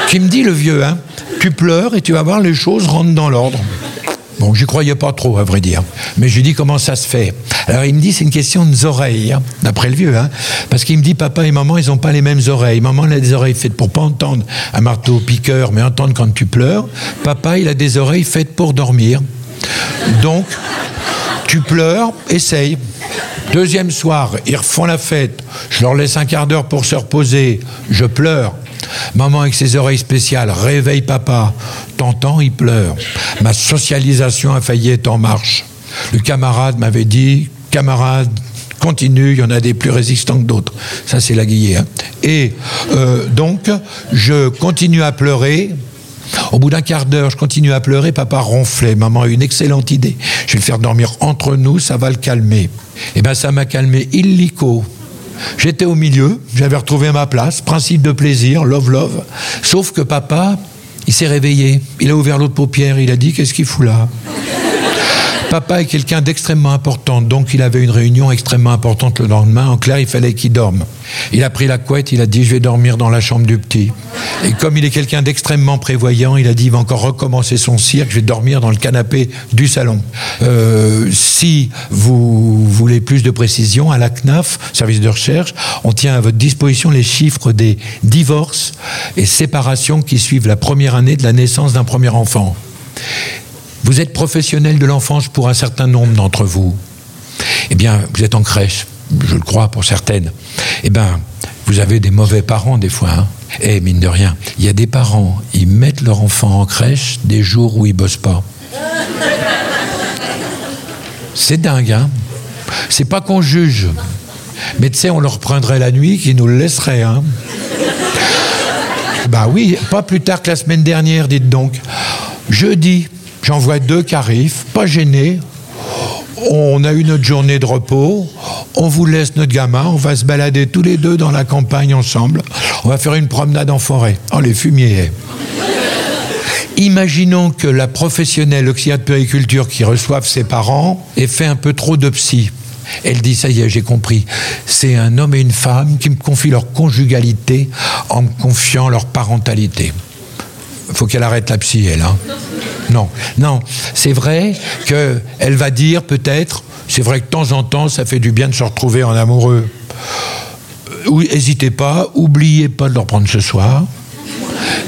Qui 0.09 0.19
me 0.19 0.27
dit 0.27 0.43
le 0.43 0.51
vieux, 0.51 0.83
hein 0.83 0.97
Tu 1.39 1.51
pleures 1.51 1.95
et 1.95 2.01
tu 2.01 2.13
vas 2.13 2.23
voir, 2.23 2.39
les 2.39 2.53
choses 2.53 2.87
rentrent 2.87 3.13
dans 3.13 3.29
l'ordre. 3.29 3.59
Bon, 4.39 4.53
j'y 4.53 4.65
croyais 4.65 4.95
pas 4.95 5.13
trop, 5.13 5.37
à 5.39 5.43
vrai 5.43 5.61
dire. 5.61 5.81
Mais 6.17 6.29
je 6.29 6.35
lui 6.35 6.43
dis 6.43 6.53
comment 6.53 6.77
ça 6.77 6.95
se 6.95 7.07
fait? 7.07 7.33
Alors 7.67 7.85
il 7.85 7.95
me 7.95 7.99
dit 7.99 8.13
c'est 8.13 8.23
une 8.23 8.29
question 8.29 8.65
des 8.65 8.85
oreilles, 8.85 9.33
hein, 9.33 9.41
d'après 9.63 9.89
le 9.89 9.95
vieux, 9.95 10.15
hein, 10.15 10.29
parce 10.69 10.85
qu'il 10.85 10.97
me 10.97 11.03
dit 11.03 11.15
papa 11.15 11.45
et 11.45 11.51
maman 11.51 11.77
ils 11.77 11.87
n'ont 11.87 11.97
pas 11.97 12.11
les 12.11 12.21
mêmes 12.21 12.41
oreilles. 12.47 12.79
Maman 12.79 13.03
a 13.03 13.19
des 13.19 13.33
oreilles 13.33 13.55
faites 13.55 13.75
pour 13.75 13.89
pas 13.89 14.01
entendre 14.01 14.45
un 14.73 14.81
marteau 14.81 15.19
piqueur, 15.19 15.71
mais 15.71 15.81
entendre 15.81 16.13
quand 16.13 16.33
tu 16.33 16.45
pleures. 16.45 16.87
Papa 17.23 17.57
il 17.57 17.67
a 17.67 17.73
des 17.73 17.97
oreilles 17.97 18.23
faites 18.23 18.55
pour 18.55 18.73
dormir. 18.73 19.21
Donc 20.21 20.45
tu 21.47 21.61
pleures, 21.61 22.11
essaye. 22.29 22.77
Deuxième 23.53 23.91
soir, 23.91 24.31
ils 24.45 24.55
refont 24.55 24.85
la 24.85 24.97
fête. 24.97 25.41
Je 25.69 25.81
leur 25.81 25.95
laisse 25.95 26.15
un 26.17 26.25
quart 26.25 26.47
d'heure 26.47 26.65
pour 26.65 26.85
se 26.85 26.95
reposer. 26.95 27.59
Je 27.89 28.05
pleure. 28.05 28.53
Maman 29.15 29.41
avec 29.41 29.53
ses 29.53 29.75
oreilles 29.75 29.97
spéciales 29.97 30.51
réveille 30.51 31.01
papa. 31.01 31.53
T'entends, 31.97 32.41
il 32.41 32.51
pleure. 32.51 32.95
Ma 33.41 33.53
socialisation 33.53 34.53
a 34.53 34.61
failli 34.61 34.91
être 34.91 35.07
en 35.07 35.17
marche. 35.17 35.65
Le 36.13 36.19
camarade 36.19 36.77
m'avait 36.79 37.05
dit, 37.05 37.49
camarade, 37.71 38.29
continue, 38.79 39.33
il 39.33 39.39
y 39.39 39.43
en 39.43 39.49
a 39.49 39.59
des 39.59 39.73
plus 39.73 39.89
résistants 39.89 40.37
que 40.37 40.43
d'autres. 40.43 40.73
Ça, 41.05 41.19
c'est 41.19 41.35
la 41.35 41.45
guillée. 41.45 41.77
Hein. 41.77 41.85
Et 42.23 42.53
euh, 42.91 43.27
donc, 43.27 43.69
je 44.11 44.49
continue 44.49 45.03
à 45.03 45.11
pleurer. 45.11 45.71
Au 46.51 46.59
bout 46.59 46.69
d'un 46.69 46.81
quart 46.81 47.05
d'heure, 47.05 47.29
je 47.29 47.37
continue 47.37 47.71
à 47.71 47.79
pleurer. 47.79 48.11
Papa 48.11 48.39
ronflait. 48.39 48.95
Maman 48.95 49.23
a 49.23 49.27
une 49.27 49.41
excellente 49.41 49.91
idée. 49.91 50.17
Je 50.45 50.53
vais 50.53 50.59
le 50.59 50.63
faire 50.63 50.79
dormir 50.79 51.13
entre 51.21 51.55
nous, 51.55 51.79
ça 51.79 51.97
va 51.97 52.09
le 52.09 52.17
calmer. 52.17 52.63
Et 52.63 52.69
eh 53.17 53.21
bien, 53.21 53.33
ça 53.33 53.51
m'a 53.51 53.65
calmé 53.65 54.09
illico. 54.11 54.83
J'étais 55.57 55.85
au 55.85 55.95
milieu, 55.95 56.39
j'avais 56.55 56.75
retrouvé 56.75 57.11
ma 57.11 57.27
place, 57.27 57.61
principe 57.61 58.01
de 58.01 58.11
plaisir, 58.11 58.63
love, 58.63 58.89
love. 58.89 59.23
Sauf 59.61 59.91
que 59.91 60.01
papa, 60.01 60.57
il 61.07 61.13
s'est 61.13 61.27
réveillé, 61.27 61.81
il 61.99 62.09
a 62.09 62.15
ouvert 62.15 62.37
l'autre 62.37 62.53
paupière, 62.53 62.99
il 62.99 63.11
a 63.11 63.15
dit 63.15 63.33
Qu'est-ce 63.33 63.53
qu'il 63.53 63.65
fout 63.65 63.85
là? 63.85 64.07
Papa 65.49 65.79
est 65.79 65.85
quelqu'un 65.85 66.21
d'extrêmement 66.21 66.73
important, 66.73 67.21
donc 67.21 67.53
il 67.53 67.61
avait 67.61 67.81
une 67.81 67.89
réunion 67.89 68.31
extrêmement 68.31 68.71
importante 68.71 69.21
le 69.21 69.27
lendemain. 69.27 69.69
En 69.69 69.77
clair, 69.77 69.97
il 69.97 70.05
fallait 70.05 70.33
qu'il 70.33 70.51
dorme. 70.51 70.83
Il 71.31 71.41
a 71.45 71.49
pris 71.49 71.67
la 71.67 71.77
couette, 71.77 72.11
il 72.11 72.19
a 72.19 72.25
dit 72.25 72.43
je 72.43 72.51
vais 72.51 72.59
dormir 72.59 72.97
dans 72.97 73.09
la 73.09 73.21
chambre 73.21 73.45
du 73.45 73.57
petit. 73.57 73.93
Et 74.43 74.51
comme 74.51 74.75
il 74.75 74.83
est 74.83 74.89
quelqu'un 74.89 75.21
d'extrêmement 75.21 75.77
prévoyant, 75.77 76.35
il 76.35 76.49
a 76.49 76.53
dit 76.53 76.65
il 76.65 76.71
va 76.71 76.79
encore 76.79 76.99
recommencer 76.99 77.55
son 77.55 77.77
cirque, 77.77 78.09
je 78.09 78.15
vais 78.15 78.21
dormir 78.23 78.59
dans 78.59 78.69
le 78.69 78.75
canapé 78.75 79.29
du 79.53 79.69
salon. 79.69 80.01
Euh, 80.41 81.09
si 81.13 81.69
vous 81.91 82.67
voulez 82.67 82.99
plus 82.99 83.23
de 83.23 83.31
précision, 83.31 83.89
à 83.89 83.97
la 83.97 84.09
CNAF, 84.09 84.59
service 84.73 84.99
de 84.99 85.07
recherche, 85.09 85.53
on 85.85 85.93
tient 85.93 86.13
à 86.13 86.19
votre 86.19 86.37
disposition 86.37 86.89
les 86.89 87.03
chiffres 87.03 87.53
des 87.53 87.77
divorces 88.03 88.73
et 89.15 89.25
séparations 89.25 90.01
qui 90.01 90.19
suivent 90.19 90.47
la 90.47 90.57
première 90.57 90.95
année 90.95 91.15
de 91.15 91.23
la 91.23 91.31
naissance 91.31 91.71
d'un 91.71 91.85
premier 91.85 92.09
enfant. 92.09 92.53
Vous 93.87 94.01
êtes 94.01 94.11
professionnel 94.11 94.79
de 94.79 94.85
l'enfance 94.85 95.29
pour 95.29 95.47
un 95.47 95.53
certain 95.53 95.87
nombre 95.87 96.11
d'entre 96.11 96.43
vous. 96.43 96.75
Eh 97.69 97.75
bien, 97.75 98.01
vous 98.13 98.25
êtes 98.25 98.35
en 98.35 98.43
crèche, 98.43 98.85
je 99.25 99.33
le 99.33 99.39
crois 99.39 99.71
pour 99.71 99.85
certaines. 99.85 100.33
Eh 100.83 100.89
bien, 100.89 101.21
vous 101.67 101.79
avez 101.79 102.01
des 102.01 102.11
mauvais 102.11 102.41
parents 102.41 102.77
des 102.77 102.89
fois. 102.89 103.11
Hein. 103.11 103.27
Eh, 103.61 103.79
mine 103.79 104.01
de 104.01 104.09
rien, 104.09 104.35
il 104.59 104.65
y 104.65 104.67
a 104.67 104.73
des 104.73 104.87
parents, 104.87 105.41
ils 105.53 105.67
mettent 105.67 106.01
leur 106.01 106.21
enfant 106.21 106.59
en 106.59 106.65
crèche 106.65 107.19
des 107.23 107.41
jours 107.43 107.77
où 107.77 107.85
ils 107.85 107.93
bossent 107.93 108.17
pas. 108.17 108.43
C'est 111.33 111.61
dingue, 111.61 111.93
hein 111.93 112.09
C'est 112.89 113.05
pas 113.05 113.21
qu'on 113.21 113.41
juge. 113.41 113.87
Mais 114.81 114.89
tu 114.89 114.97
sais, 114.97 115.09
on 115.11 115.21
leur 115.21 115.39
prendrait 115.39 115.79
la 115.79 115.91
nuit 115.91 116.19
qui 116.19 116.35
nous 116.35 116.47
le 116.47 116.57
laisserait, 116.57 117.03
hein 117.03 117.23
Bah 119.29 119.47
oui, 119.49 119.77
pas 119.89 120.03
plus 120.03 120.19
tard 120.19 120.41
que 120.41 120.49
la 120.49 120.57
semaine 120.57 120.83
dernière, 120.83 121.29
dites 121.29 121.47
donc. 121.47 121.79
Jeudi, 122.49 123.07
j'en 123.43 123.59
vois 123.59 123.79
deux 123.79 124.03
qui 124.03 124.15
arrivent, 124.15 124.65
pas 124.73 124.85
gênés. 124.85 125.39
On 126.51 126.83
a 126.83 126.93
eu 126.93 127.03
notre 127.03 127.23
journée 127.23 127.59
de 127.59 127.65
repos, 127.65 128.27
on 128.75 128.87
vous 128.87 129.05
laisse 129.05 129.35
notre 129.35 129.51
gamin, 129.51 129.85
on 129.85 129.95
va 129.95 130.15
se 130.15 130.23
balader 130.23 130.67
tous 130.67 130.83
les 130.83 130.97
deux 130.97 131.17
dans 131.17 131.31
la 131.31 131.43
campagne 131.43 131.93
ensemble, 131.93 132.43
on 132.83 132.89
va 132.89 132.97
faire 132.97 133.15
une 133.15 133.27
promenade 133.27 133.69
en 133.71 133.79
forêt. 133.79 134.17
Oh, 134.31 134.39
les 134.39 134.53
fumiers. 134.53 135.11
Imaginons 136.77 137.49
que 137.49 137.67
la 137.67 137.87
professionnelle 137.87 138.69
auxiliaire 138.69 138.99
de 138.99 139.03
périculture 139.03 139.67
qui 139.67 139.83
reçoive 139.83 140.27
ses 140.27 140.43
parents 140.43 141.03
ait 141.17 141.25
fait 141.25 141.47
un 141.47 141.55
peu 141.55 141.73
trop 141.73 141.97
de 141.97 142.09
psy. 142.09 142.51
Elle 143.03 143.21
dit, 143.21 143.35
ça 143.35 143.49
y 143.49 143.61
est, 143.61 143.69
j'ai 143.69 143.81
compris. 143.81 144.25
C'est 144.65 144.95
un 144.95 145.17
homme 145.17 145.33
et 145.33 145.41
une 145.41 145.51
femme 145.51 145.97
qui 145.97 146.11
me 146.11 146.15
confient 146.15 146.51
leur 146.51 146.71
conjugalité 146.71 147.69
en 148.09 148.21
me 148.21 148.29
confiant 148.39 148.89
leur 148.89 149.05
parentalité. 149.05 149.91
Faut 150.93 151.05
qu'elle 151.05 151.23
arrête 151.23 151.49
la 151.49 151.57
psy, 151.57 151.87
elle. 151.87 152.01
Hein. 152.01 152.17
Non, 152.89 153.09
non. 153.37 153.59
C'est 153.93 154.13
vrai 154.13 154.53
qu'elle 154.85 155.55
va 155.55 155.69
dire 155.71 156.03
peut-être, 156.03 156.63
c'est 156.87 157.01
vrai 157.01 157.19
que 157.19 157.25
de 157.25 157.29
temps 157.29 157.51
en 157.51 157.63
temps, 157.63 157.89
ça 157.89 158.05
fait 158.05 158.19
du 158.19 158.31
bien 158.31 158.47
de 158.47 158.55
se 158.55 158.63
retrouver 158.63 159.03
en 159.03 159.13
amoureux. 159.13 159.67
N'hésitez 161.09 161.71
pas, 161.71 162.07
oubliez 162.15 162.69
pas 162.69 162.89
de 162.89 162.93
leur 162.93 163.05
prendre 163.05 163.27
ce 163.27 163.39
soir. 163.39 163.83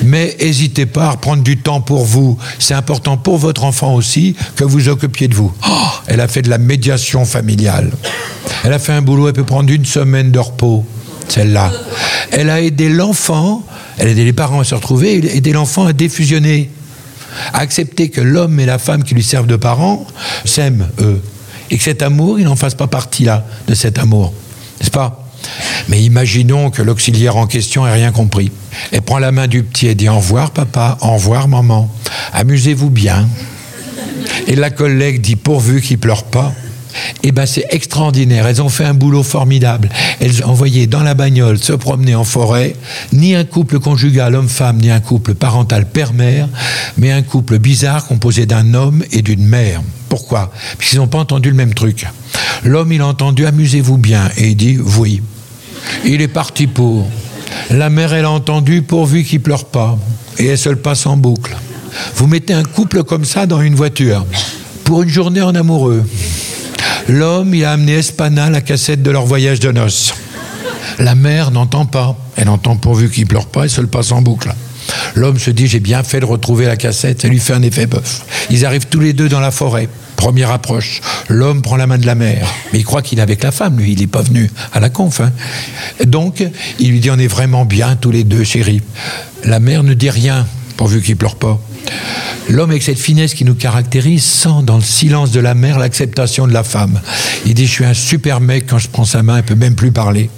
Mais 0.03 0.35
n'hésitez 0.39 0.85
pas 0.85 1.05
à 1.05 1.09
reprendre 1.11 1.43
du 1.43 1.57
temps 1.57 1.81
pour 1.81 2.05
vous. 2.05 2.37
C'est 2.57 2.73
important 2.73 3.17
pour 3.17 3.37
votre 3.37 3.63
enfant 3.65 3.93
aussi 3.93 4.35
que 4.55 4.63
vous 4.63 4.87
occupiez 4.87 5.27
de 5.27 5.35
vous. 5.35 5.53
Oh, 5.67 5.73
elle 6.07 6.21
a 6.21 6.27
fait 6.27 6.41
de 6.41 6.49
la 6.49 6.57
médiation 6.57 7.25
familiale. 7.25 7.91
Elle 8.63 8.73
a 8.73 8.79
fait 8.79 8.93
un 8.93 9.01
boulot, 9.01 9.27
elle 9.27 9.33
peut 9.33 9.43
prendre 9.43 9.71
une 9.71 9.85
semaine 9.85 10.31
de 10.31 10.39
repos, 10.39 10.85
celle-là. 11.31 11.71
Elle 12.31 12.49
a 12.49 12.61
aidé 12.61 12.89
l'enfant, 12.89 13.63
elle 13.97 14.07
a 14.07 14.11
aidé 14.11 14.25
les 14.25 14.33
parents 14.33 14.59
à 14.59 14.63
se 14.63 14.75
retrouver, 14.75 15.35
aidé 15.35 15.51
l'enfant 15.53 15.85
à 15.85 15.93
défusionner. 15.93 16.69
À 17.53 17.59
accepter 17.59 18.09
que 18.09 18.21
l'homme 18.21 18.59
et 18.59 18.65
la 18.65 18.79
femme 18.79 19.03
qui 19.03 19.13
lui 19.13 19.23
servent 19.23 19.47
de 19.47 19.55
parents 19.55 20.05
s'aiment, 20.45 20.87
eux. 20.99 21.21
Et 21.69 21.77
que 21.77 21.83
cet 21.83 22.01
amour, 22.01 22.39
il 22.39 22.45
n'en 22.45 22.55
fasse 22.55 22.73
pas 22.73 22.87
partie 22.87 23.23
là, 23.23 23.45
de 23.67 23.75
cet 23.75 23.99
amour. 23.99 24.33
N'est-ce 24.79 24.91
pas? 24.91 25.29
Mais 25.87 26.01
imaginons 26.01 26.69
que 26.69 26.81
l'auxiliaire 26.81 27.37
en 27.37 27.47
question 27.47 27.87
ait 27.87 27.93
rien 27.93 28.11
compris. 28.11 28.51
Elle 28.91 29.01
prend 29.01 29.19
la 29.19 29.31
main 29.31 29.47
du 29.47 29.63
petit 29.63 29.87
et 29.87 29.95
dit 29.95 30.09
Au 30.09 30.17
revoir, 30.17 30.51
papa, 30.51 30.97
au 31.01 31.13
revoir, 31.13 31.47
maman. 31.47 31.89
Amusez-vous 32.33 32.89
bien. 32.89 33.27
Et 34.47 34.55
la 34.55 34.69
collègue 34.69 35.21
dit 35.21 35.35
Pourvu 35.35 35.81
qu'il 35.81 35.97
pleure 35.97 36.23
pas. 36.23 36.53
Eh 37.23 37.31
bien, 37.31 37.45
c'est 37.45 37.65
extraordinaire. 37.71 38.47
Elles 38.47 38.61
ont 38.61 38.69
fait 38.69 38.85
un 38.85 38.93
boulot 38.93 39.23
formidable. 39.23 39.89
Elles 40.21 40.43
ont 40.43 40.49
envoyé 40.49 40.87
dans 40.87 41.03
la 41.03 41.13
bagnole 41.13 41.57
se 41.57 41.73
promener 41.73 42.15
en 42.15 42.23
forêt, 42.23 42.75
ni 43.11 43.35
un 43.35 43.43
couple 43.43 43.79
conjugal 43.79 44.35
homme-femme, 44.35 44.77
ni 44.77 44.89
un 44.89 45.01
couple 45.01 45.33
parental 45.33 45.85
père-mère, 45.85 46.47
mais 46.97 47.11
un 47.11 47.21
couple 47.21 47.59
bizarre 47.59 48.05
composé 48.07 48.45
d'un 48.45 48.73
homme 48.73 49.03
et 49.11 49.21
d'une 49.21 49.45
mère. 49.45 49.81
Pourquoi? 50.07 50.51
Parce 50.77 50.89
qu'ils 50.89 50.99
n'ont 50.99 51.07
pas 51.07 51.19
entendu 51.19 51.49
le 51.49 51.55
même 51.55 51.73
truc. 51.73 52.07
L'homme, 52.63 52.91
il 52.93 53.01
a 53.01 53.07
entendu 53.07 53.45
Amusez-vous 53.45 53.97
bien, 53.97 54.29
et 54.37 54.49
il 54.49 54.55
dit 54.55 54.77
Oui. 54.77 55.21
Il 56.05 56.21
est 56.21 56.27
parti 56.27 56.67
pour. 56.67 57.07
La 57.69 57.89
mère, 57.89 58.13
elle 58.13 58.25
a 58.25 58.31
entendu 58.31 58.81
pourvu 58.81 59.23
qu'il 59.23 59.41
pleure 59.41 59.65
pas. 59.65 59.97
Et 60.37 60.47
elle 60.47 60.57
se 60.57 60.69
le 60.69 60.77
passe 60.77 61.05
en 61.05 61.17
boucle. 61.17 61.55
Vous 62.15 62.27
mettez 62.27 62.53
un 62.53 62.63
couple 62.63 63.03
comme 63.03 63.25
ça 63.25 63.45
dans 63.45 63.61
une 63.61 63.75
voiture 63.75 64.25
pour 64.83 65.03
une 65.03 65.09
journée 65.09 65.41
en 65.41 65.53
amoureux. 65.53 66.03
L'homme, 67.09 67.55
il 67.55 67.65
a 67.65 67.71
amené 67.71 67.93
Espana 67.93 68.51
la 68.51 68.61
cassette 68.61 69.01
de 69.01 69.09
leur 69.09 69.25
voyage 69.25 69.59
de 69.59 69.71
noces. 69.71 70.13
La 70.99 71.15
mère 71.15 71.49
n'entend 71.49 71.87
pas. 71.87 72.15
Elle 72.35 72.49
entend 72.49 72.75
pourvu 72.75 73.09
qu'il 73.09 73.25
pleure 73.25 73.47
pas 73.47 73.65
et 73.65 73.67
se 73.67 73.81
le 73.81 73.87
passe 73.87 74.11
en 74.11 74.21
boucle. 74.21 74.53
L'homme 75.15 75.39
se 75.39 75.49
dit 75.49 75.65
j'ai 75.65 75.79
bien 75.79 76.03
fait 76.03 76.19
de 76.19 76.25
retrouver 76.25 76.67
la 76.67 76.77
cassette, 76.77 77.23
ça 77.23 77.27
lui 77.27 77.39
fait 77.39 77.53
un 77.53 77.63
effet 77.63 77.87
bœuf. 77.87 78.21
Ils 78.51 78.63
arrivent 78.63 78.85
tous 78.85 78.99
les 78.99 79.13
deux 79.13 79.27
dans 79.27 79.39
la 79.39 79.49
forêt. 79.49 79.89
Première 80.17 80.51
approche, 80.51 81.01
l'homme 81.29 81.63
prend 81.63 81.77
la 81.77 81.87
main 81.87 81.97
de 81.97 82.05
la 82.05 82.13
mère, 82.13 82.47
mais 82.71 82.79
il 82.79 82.85
croit 82.85 83.01
qu'il 83.01 83.17
est 83.17 83.23
avec 83.23 83.41
la 83.41 83.51
femme, 83.51 83.79
lui, 83.79 83.93
il 83.93 83.99
n'est 83.99 84.07
pas 84.07 84.21
venu 84.21 84.51
à 84.71 84.79
la 84.79 84.89
conf. 84.89 85.21
Hein. 85.21 85.31
Donc, 86.05 86.43
il 86.77 86.91
lui 86.91 86.99
dit 86.99 87.09
on 87.09 87.17
est 87.17 87.27
vraiment 87.27 87.65
bien 87.65 87.95
tous 87.95 88.11
les 88.11 88.23
deux, 88.23 88.43
chérie. 88.43 88.81
La 89.45 89.59
mère 89.59 89.83
ne 89.83 89.93
dit 89.93 90.09
rien, 90.09 90.45
pourvu 90.77 91.01
qu'il 91.01 91.15
pleure 91.15 91.37
pas. 91.37 91.59
L'homme 92.49 92.71
avec 92.71 92.81
cette 92.81 92.97
finesse 92.97 93.35
qui 93.35 93.45
nous 93.45 93.53
caractérise 93.53 94.23
sent 94.23 94.63
dans 94.63 94.77
le 94.77 94.83
silence 94.83 95.29
de 95.29 95.39
la 95.39 95.53
mère 95.53 95.77
l'acceptation 95.77 96.47
de 96.47 96.51
la 96.51 96.63
femme. 96.63 96.99
Il 97.45 97.53
dit, 97.53 97.67
je 97.67 97.71
suis 97.71 97.85
un 97.85 97.93
super 97.93 98.41
mec 98.41 98.65
quand 98.67 98.79
je 98.79 98.87
prends 98.87 99.05
sa 99.05 99.21
main, 99.21 99.37
il 99.37 99.43
peut 99.43 99.53
même 99.53 99.75
plus 99.75 99.91
parler. 99.91 100.31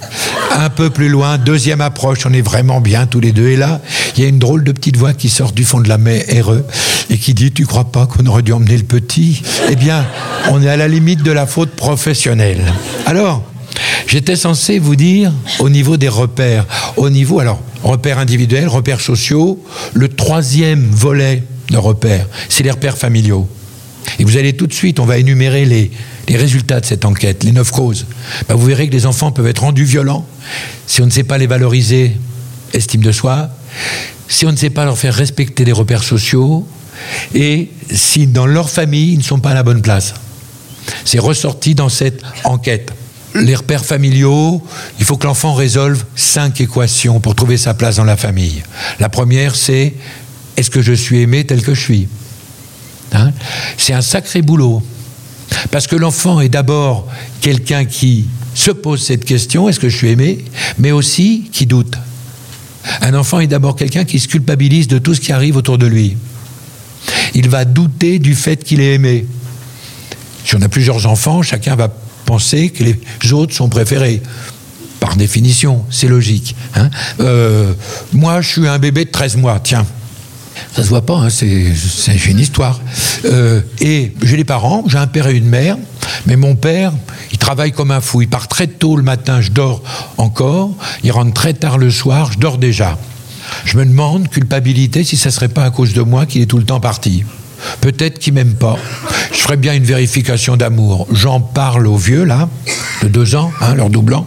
Un 0.54 0.68
peu 0.68 0.90
plus 0.90 1.08
loin, 1.08 1.38
deuxième 1.38 1.80
approche, 1.80 2.26
on 2.26 2.32
est 2.34 2.42
vraiment 2.42 2.82
bien 2.82 3.06
tous 3.06 3.20
les 3.20 3.32
deux. 3.32 3.48
Et 3.48 3.56
là, 3.56 3.80
il 4.14 4.22
y 4.22 4.26
a 4.26 4.28
une 4.28 4.38
drôle 4.38 4.62
de 4.62 4.72
petite 4.72 4.98
voix 4.98 5.14
qui 5.14 5.30
sort 5.30 5.52
du 5.52 5.64
fond 5.64 5.80
de 5.80 5.88
la 5.88 5.96
mer, 5.96 6.22
RE, 6.44 6.60
et 7.08 7.16
qui 7.16 7.32
dit, 7.32 7.50
tu 7.50 7.64
crois 7.64 7.90
pas 7.90 8.04
qu'on 8.04 8.26
aurait 8.26 8.42
dû 8.42 8.52
emmener 8.52 8.76
le 8.76 8.84
petit? 8.84 9.42
Eh 9.70 9.76
bien, 9.76 10.06
on 10.50 10.62
est 10.62 10.68
à 10.68 10.76
la 10.76 10.88
limite 10.88 11.22
de 11.22 11.32
la 11.32 11.46
faute 11.46 11.70
professionnelle. 11.70 12.60
Alors, 13.06 13.42
J'étais 14.06 14.36
censé 14.36 14.78
vous 14.78 14.94
dire 14.94 15.32
au 15.58 15.70
niveau 15.70 15.96
des 15.96 16.10
repères, 16.10 16.66
au 16.96 17.08
niveau, 17.08 17.40
alors, 17.40 17.62
repères 17.82 18.18
individuels, 18.18 18.68
repères 18.68 19.00
sociaux, 19.00 19.64
le 19.94 20.08
troisième 20.08 20.86
volet 20.90 21.44
de 21.70 21.76
repères, 21.76 22.26
c'est 22.48 22.62
les 22.62 22.70
repères 22.70 22.98
familiaux. 22.98 23.48
Et 24.18 24.24
vous 24.24 24.36
allez 24.36 24.52
tout 24.54 24.66
de 24.66 24.72
suite, 24.72 25.00
on 25.00 25.04
va 25.04 25.18
énumérer 25.18 25.64
les, 25.64 25.90
résultats 26.28 26.80
de 26.80 26.86
cette 26.86 27.04
enquête, 27.04 27.44
les 27.44 27.52
neuf 27.52 27.70
causes. 27.70 28.06
Ben, 28.48 28.54
vous 28.54 28.66
verrez 28.66 28.88
que 28.88 28.92
les 28.92 29.06
enfants 29.06 29.32
peuvent 29.32 29.46
être 29.46 29.62
rendus 29.62 29.84
violents 29.84 30.26
si 30.86 31.02
on 31.02 31.06
ne 31.06 31.10
sait 31.10 31.24
pas 31.24 31.38
les 31.38 31.46
valoriser, 31.46 32.16
estime 32.72 33.02
de 33.02 33.12
soi, 33.12 33.50
si 34.28 34.46
on 34.46 34.52
ne 34.52 34.56
sait 34.56 34.70
pas 34.70 34.84
leur 34.84 34.96
faire 34.96 35.14
respecter 35.14 35.64
les 35.64 35.72
repères 35.72 36.02
sociaux, 36.02 36.66
et 37.34 37.70
si 37.90 38.26
dans 38.26 38.46
leur 38.46 38.70
famille, 38.70 39.12
ils 39.12 39.18
ne 39.18 39.22
sont 39.22 39.40
pas 39.40 39.50
à 39.50 39.54
la 39.54 39.62
bonne 39.62 39.82
place. 39.82 40.14
C'est 41.04 41.18
ressorti 41.18 41.74
dans 41.74 41.88
cette 41.88 42.22
enquête. 42.44 42.92
Les 43.34 43.54
repères 43.54 43.84
familiaux, 43.84 44.62
il 44.98 45.04
faut 45.04 45.16
que 45.16 45.26
l'enfant 45.26 45.54
résolve 45.54 46.04
cinq 46.16 46.60
équations 46.60 47.18
pour 47.18 47.34
trouver 47.34 47.56
sa 47.56 47.72
place 47.72 47.96
dans 47.96 48.04
la 48.04 48.16
famille. 48.16 48.62
La 49.00 49.08
première, 49.08 49.56
c'est 49.56 49.94
est-ce 50.56 50.70
que 50.70 50.82
je 50.82 50.92
suis 50.92 51.20
aimé 51.20 51.44
tel 51.44 51.62
que 51.62 51.74
je 51.74 51.80
suis 51.80 52.08
hein 53.12 53.32
C'est 53.76 53.92
un 53.92 54.02
sacré 54.02 54.42
boulot. 54.42 54.82
Parce 55.70 55.86
que 55.86 55.96
l'enfant 55.96 56.40
est 56.40 56.48
d'abord 56.48 57.08
quelqu'un 57.40 57.84
qui 57.84 58.26
se 58.54 58.70
pose 58.70 59.02
cette 59.02 59.24
question, 59.24 59.68
est-ce 59.68 59.80
que 59.80 59.88
je 59.88 59.96
suis 59.96 60.08
aimé 60.08 60.44
Mais 60.78 60.92
aussi 60.92 61.48
qui 61.52 61.66
doute. 61.66 61.96
Un 63.00 63.14
enfant 63.14 63.40
est 63.40 63.46
d'abord 63.46 63.76
quelqu'un 63.76 64.04
qui 64.04 64.18
se 64.18 64.28
culpabilise 64.28 64.88
de 64.88 64.98
tout 64.98 65.14
ce 65.14 65.20
qui 65.20 65.32
arrive 65.32 65.56
autour 65.56 65.78
de 65.78 65.86
lui. 65.86 66.16
Il 67.34 67.48
va 67.48 67.64
douter 67.64 68.18
du 68.18 68.34
fait 68.34 68.62
qu'il 68.62 68.80
est 68.80 68.94
aimé. 68.94 69.26
Si 70.44 70.56
on 70.56 70.62
a 70.62 70.68
plusieurs 70.68 71.06
enfants, 71.06 71.42
chacun 71.42 71.76
va 71.76 71.88
penser 72.26 72.70
que 72.70 72.84
les 72.84 73.32
autres 73.32 73.54
sont 73.54 73.68
préférés. 73.68 74.22
Par 75.00 75.16
définition, 75.16 75.84
c'est 75.90 76.08
logique. 76.08 76.54
Hein 76.74 76.90
euh, 77.20 77.72
moi, 78.12 78.40
je 78.40 78.48
suis 78.48 78.68
un 78.68 78.78
bébé 78.78 79.04
de 79.04 79.10
13 79.10 79.36
mois, 79.36 79.60
tiens. 79.62 79.86
Ça 80.74 80.82
se 80.82 80.88
voit 80.88 81.04
pas, 81.04 81.16
hein, 81.16 81.28
c'est 81.30 82.26
une 82.26 82.38
histoire. 82.38 82.80
Euh, 83.24 83.60
et 83.80 84.12
j'ai 84.22 84.36
les 84.36 84.44
parents, 84.44 84.84
j'ai 84.86 84.98
un 84.98 85.06
père 85.06 85.26
et 85.26 85.36
une 85.36 85.48
mère, 85.48 85.76
mais 86.26 86.36
mon 86.36 86.54
père, 86.54 86.92
il 87.30 87.38
travaille 87.38 87.72
comme 87.72 87.90
un 87.90 88.00
fou. 88.00 88.22
Il 88.22 88.28
part 88.28 88.48
très 88.48 88.66
tôt 88.66 88.96
le 88.96 89.02
matin, 89.02 89.40
je 89.40 89.50
dors 89.50 89.82
encore. 90.18 90.70
Il 91.04 91.12
rentre 91.12 91.34
très 91.34 91.54
tard 91.54 91.78
le 91.78 91.90
soir, 91.90 92.32
je 92.32 92.38
dors 92.38 92.58
déjà. 92.58 92.98
Je 93.64 93.76
me 93.76 93.84
demande, 93.84 94.28
culpabilité, 94.28 95.04
si 95.04 95.16
ça 95.16 95.30
serait 95.30 95.48
pas 95.48 95.64
à 95.64 95.70
cause 95.70 95.92
de 95.92 96.02
moi 96.02 96.26
qu'il 96.26 96.42
est 96.42 96.46
tout 96.46 96.58
le 96.58 96.64
temps 96.64 96.80
parti. 96.80 97.24
Peut-être 97.80 98.18
qu'il 98.18 98.34
m'aime 98.34 98.54
pas. 98.54 98.76
Je 99.32 99.38
ferais 99.38 99.56
bien 99.56 99.74
une 99.74 99.84
vérification 99.84 100.56
d'amour. 100.56 101.06
J'en 101.12 101.40
parle 101.40 101.86
au 101.86 101.96
vieux, 101.96 102.24
là, 102.24 102.48
de 103.02 103.08
deux 103.08 103.34
ans, 103.34 103.52
hein, 103.60 103.74
leur 103.74 103.90
doublant. 103.90 104.26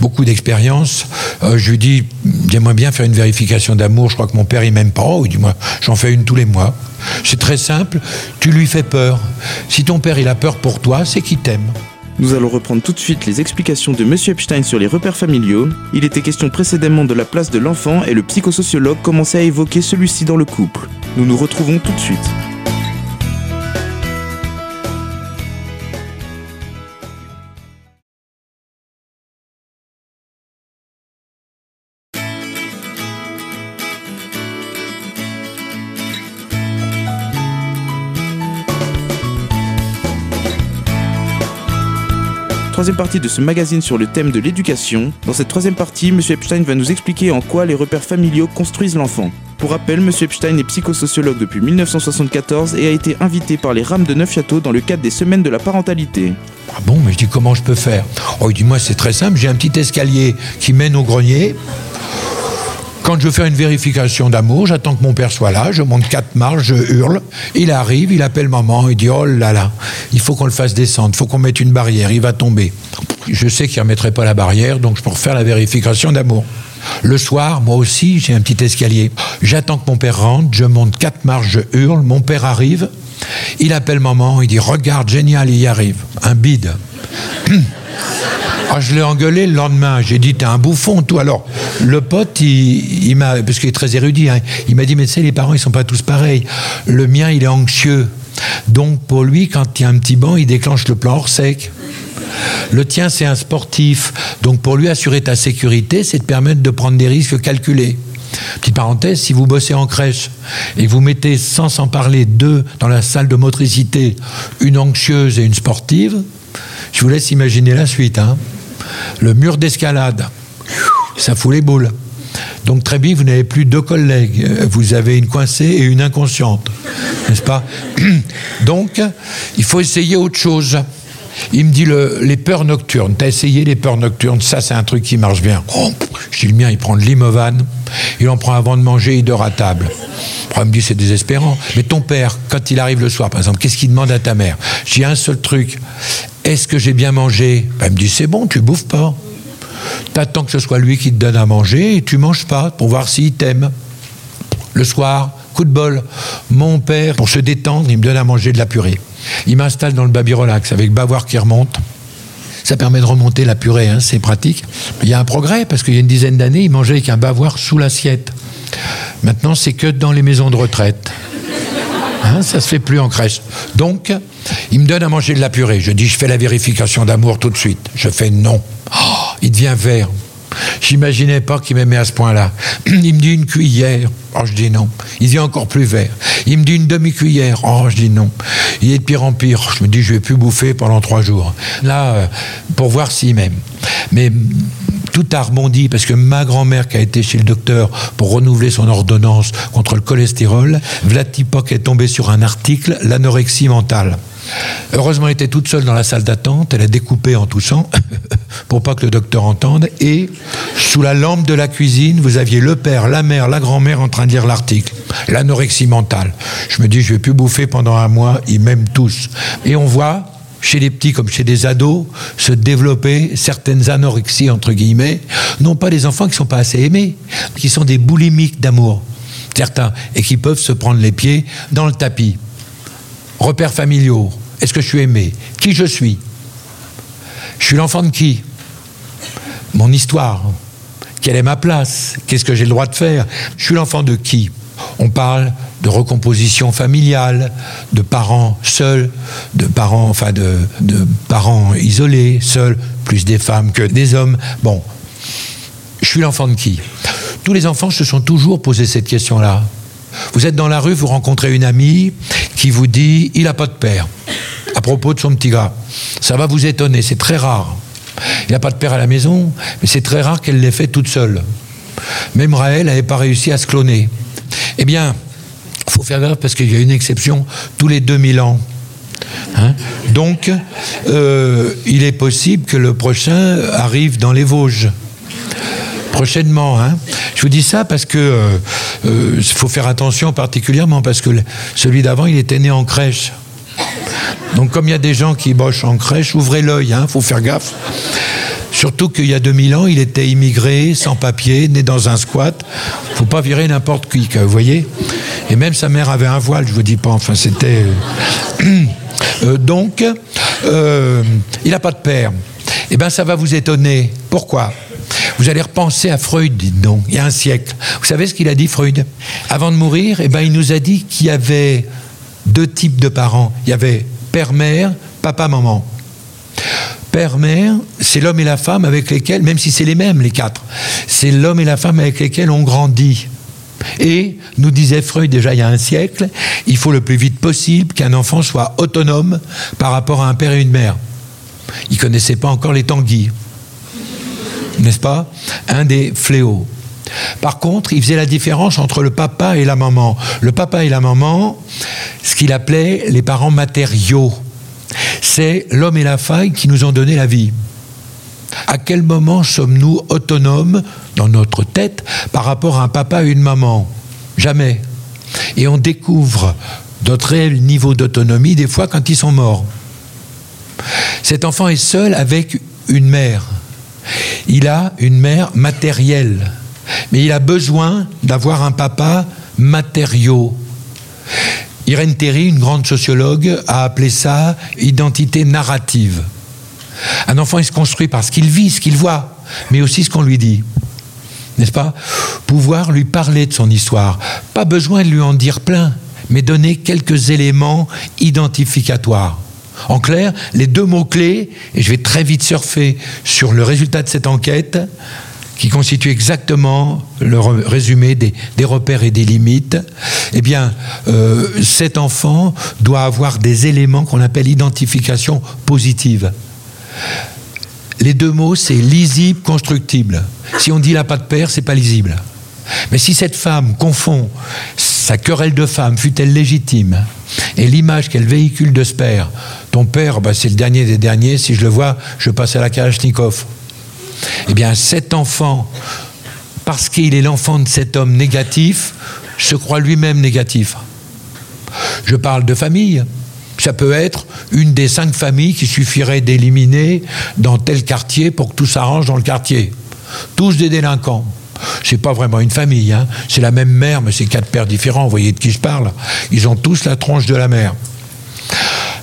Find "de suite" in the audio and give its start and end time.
12.92-13.26, 21.92-22.30, 177.50-177.88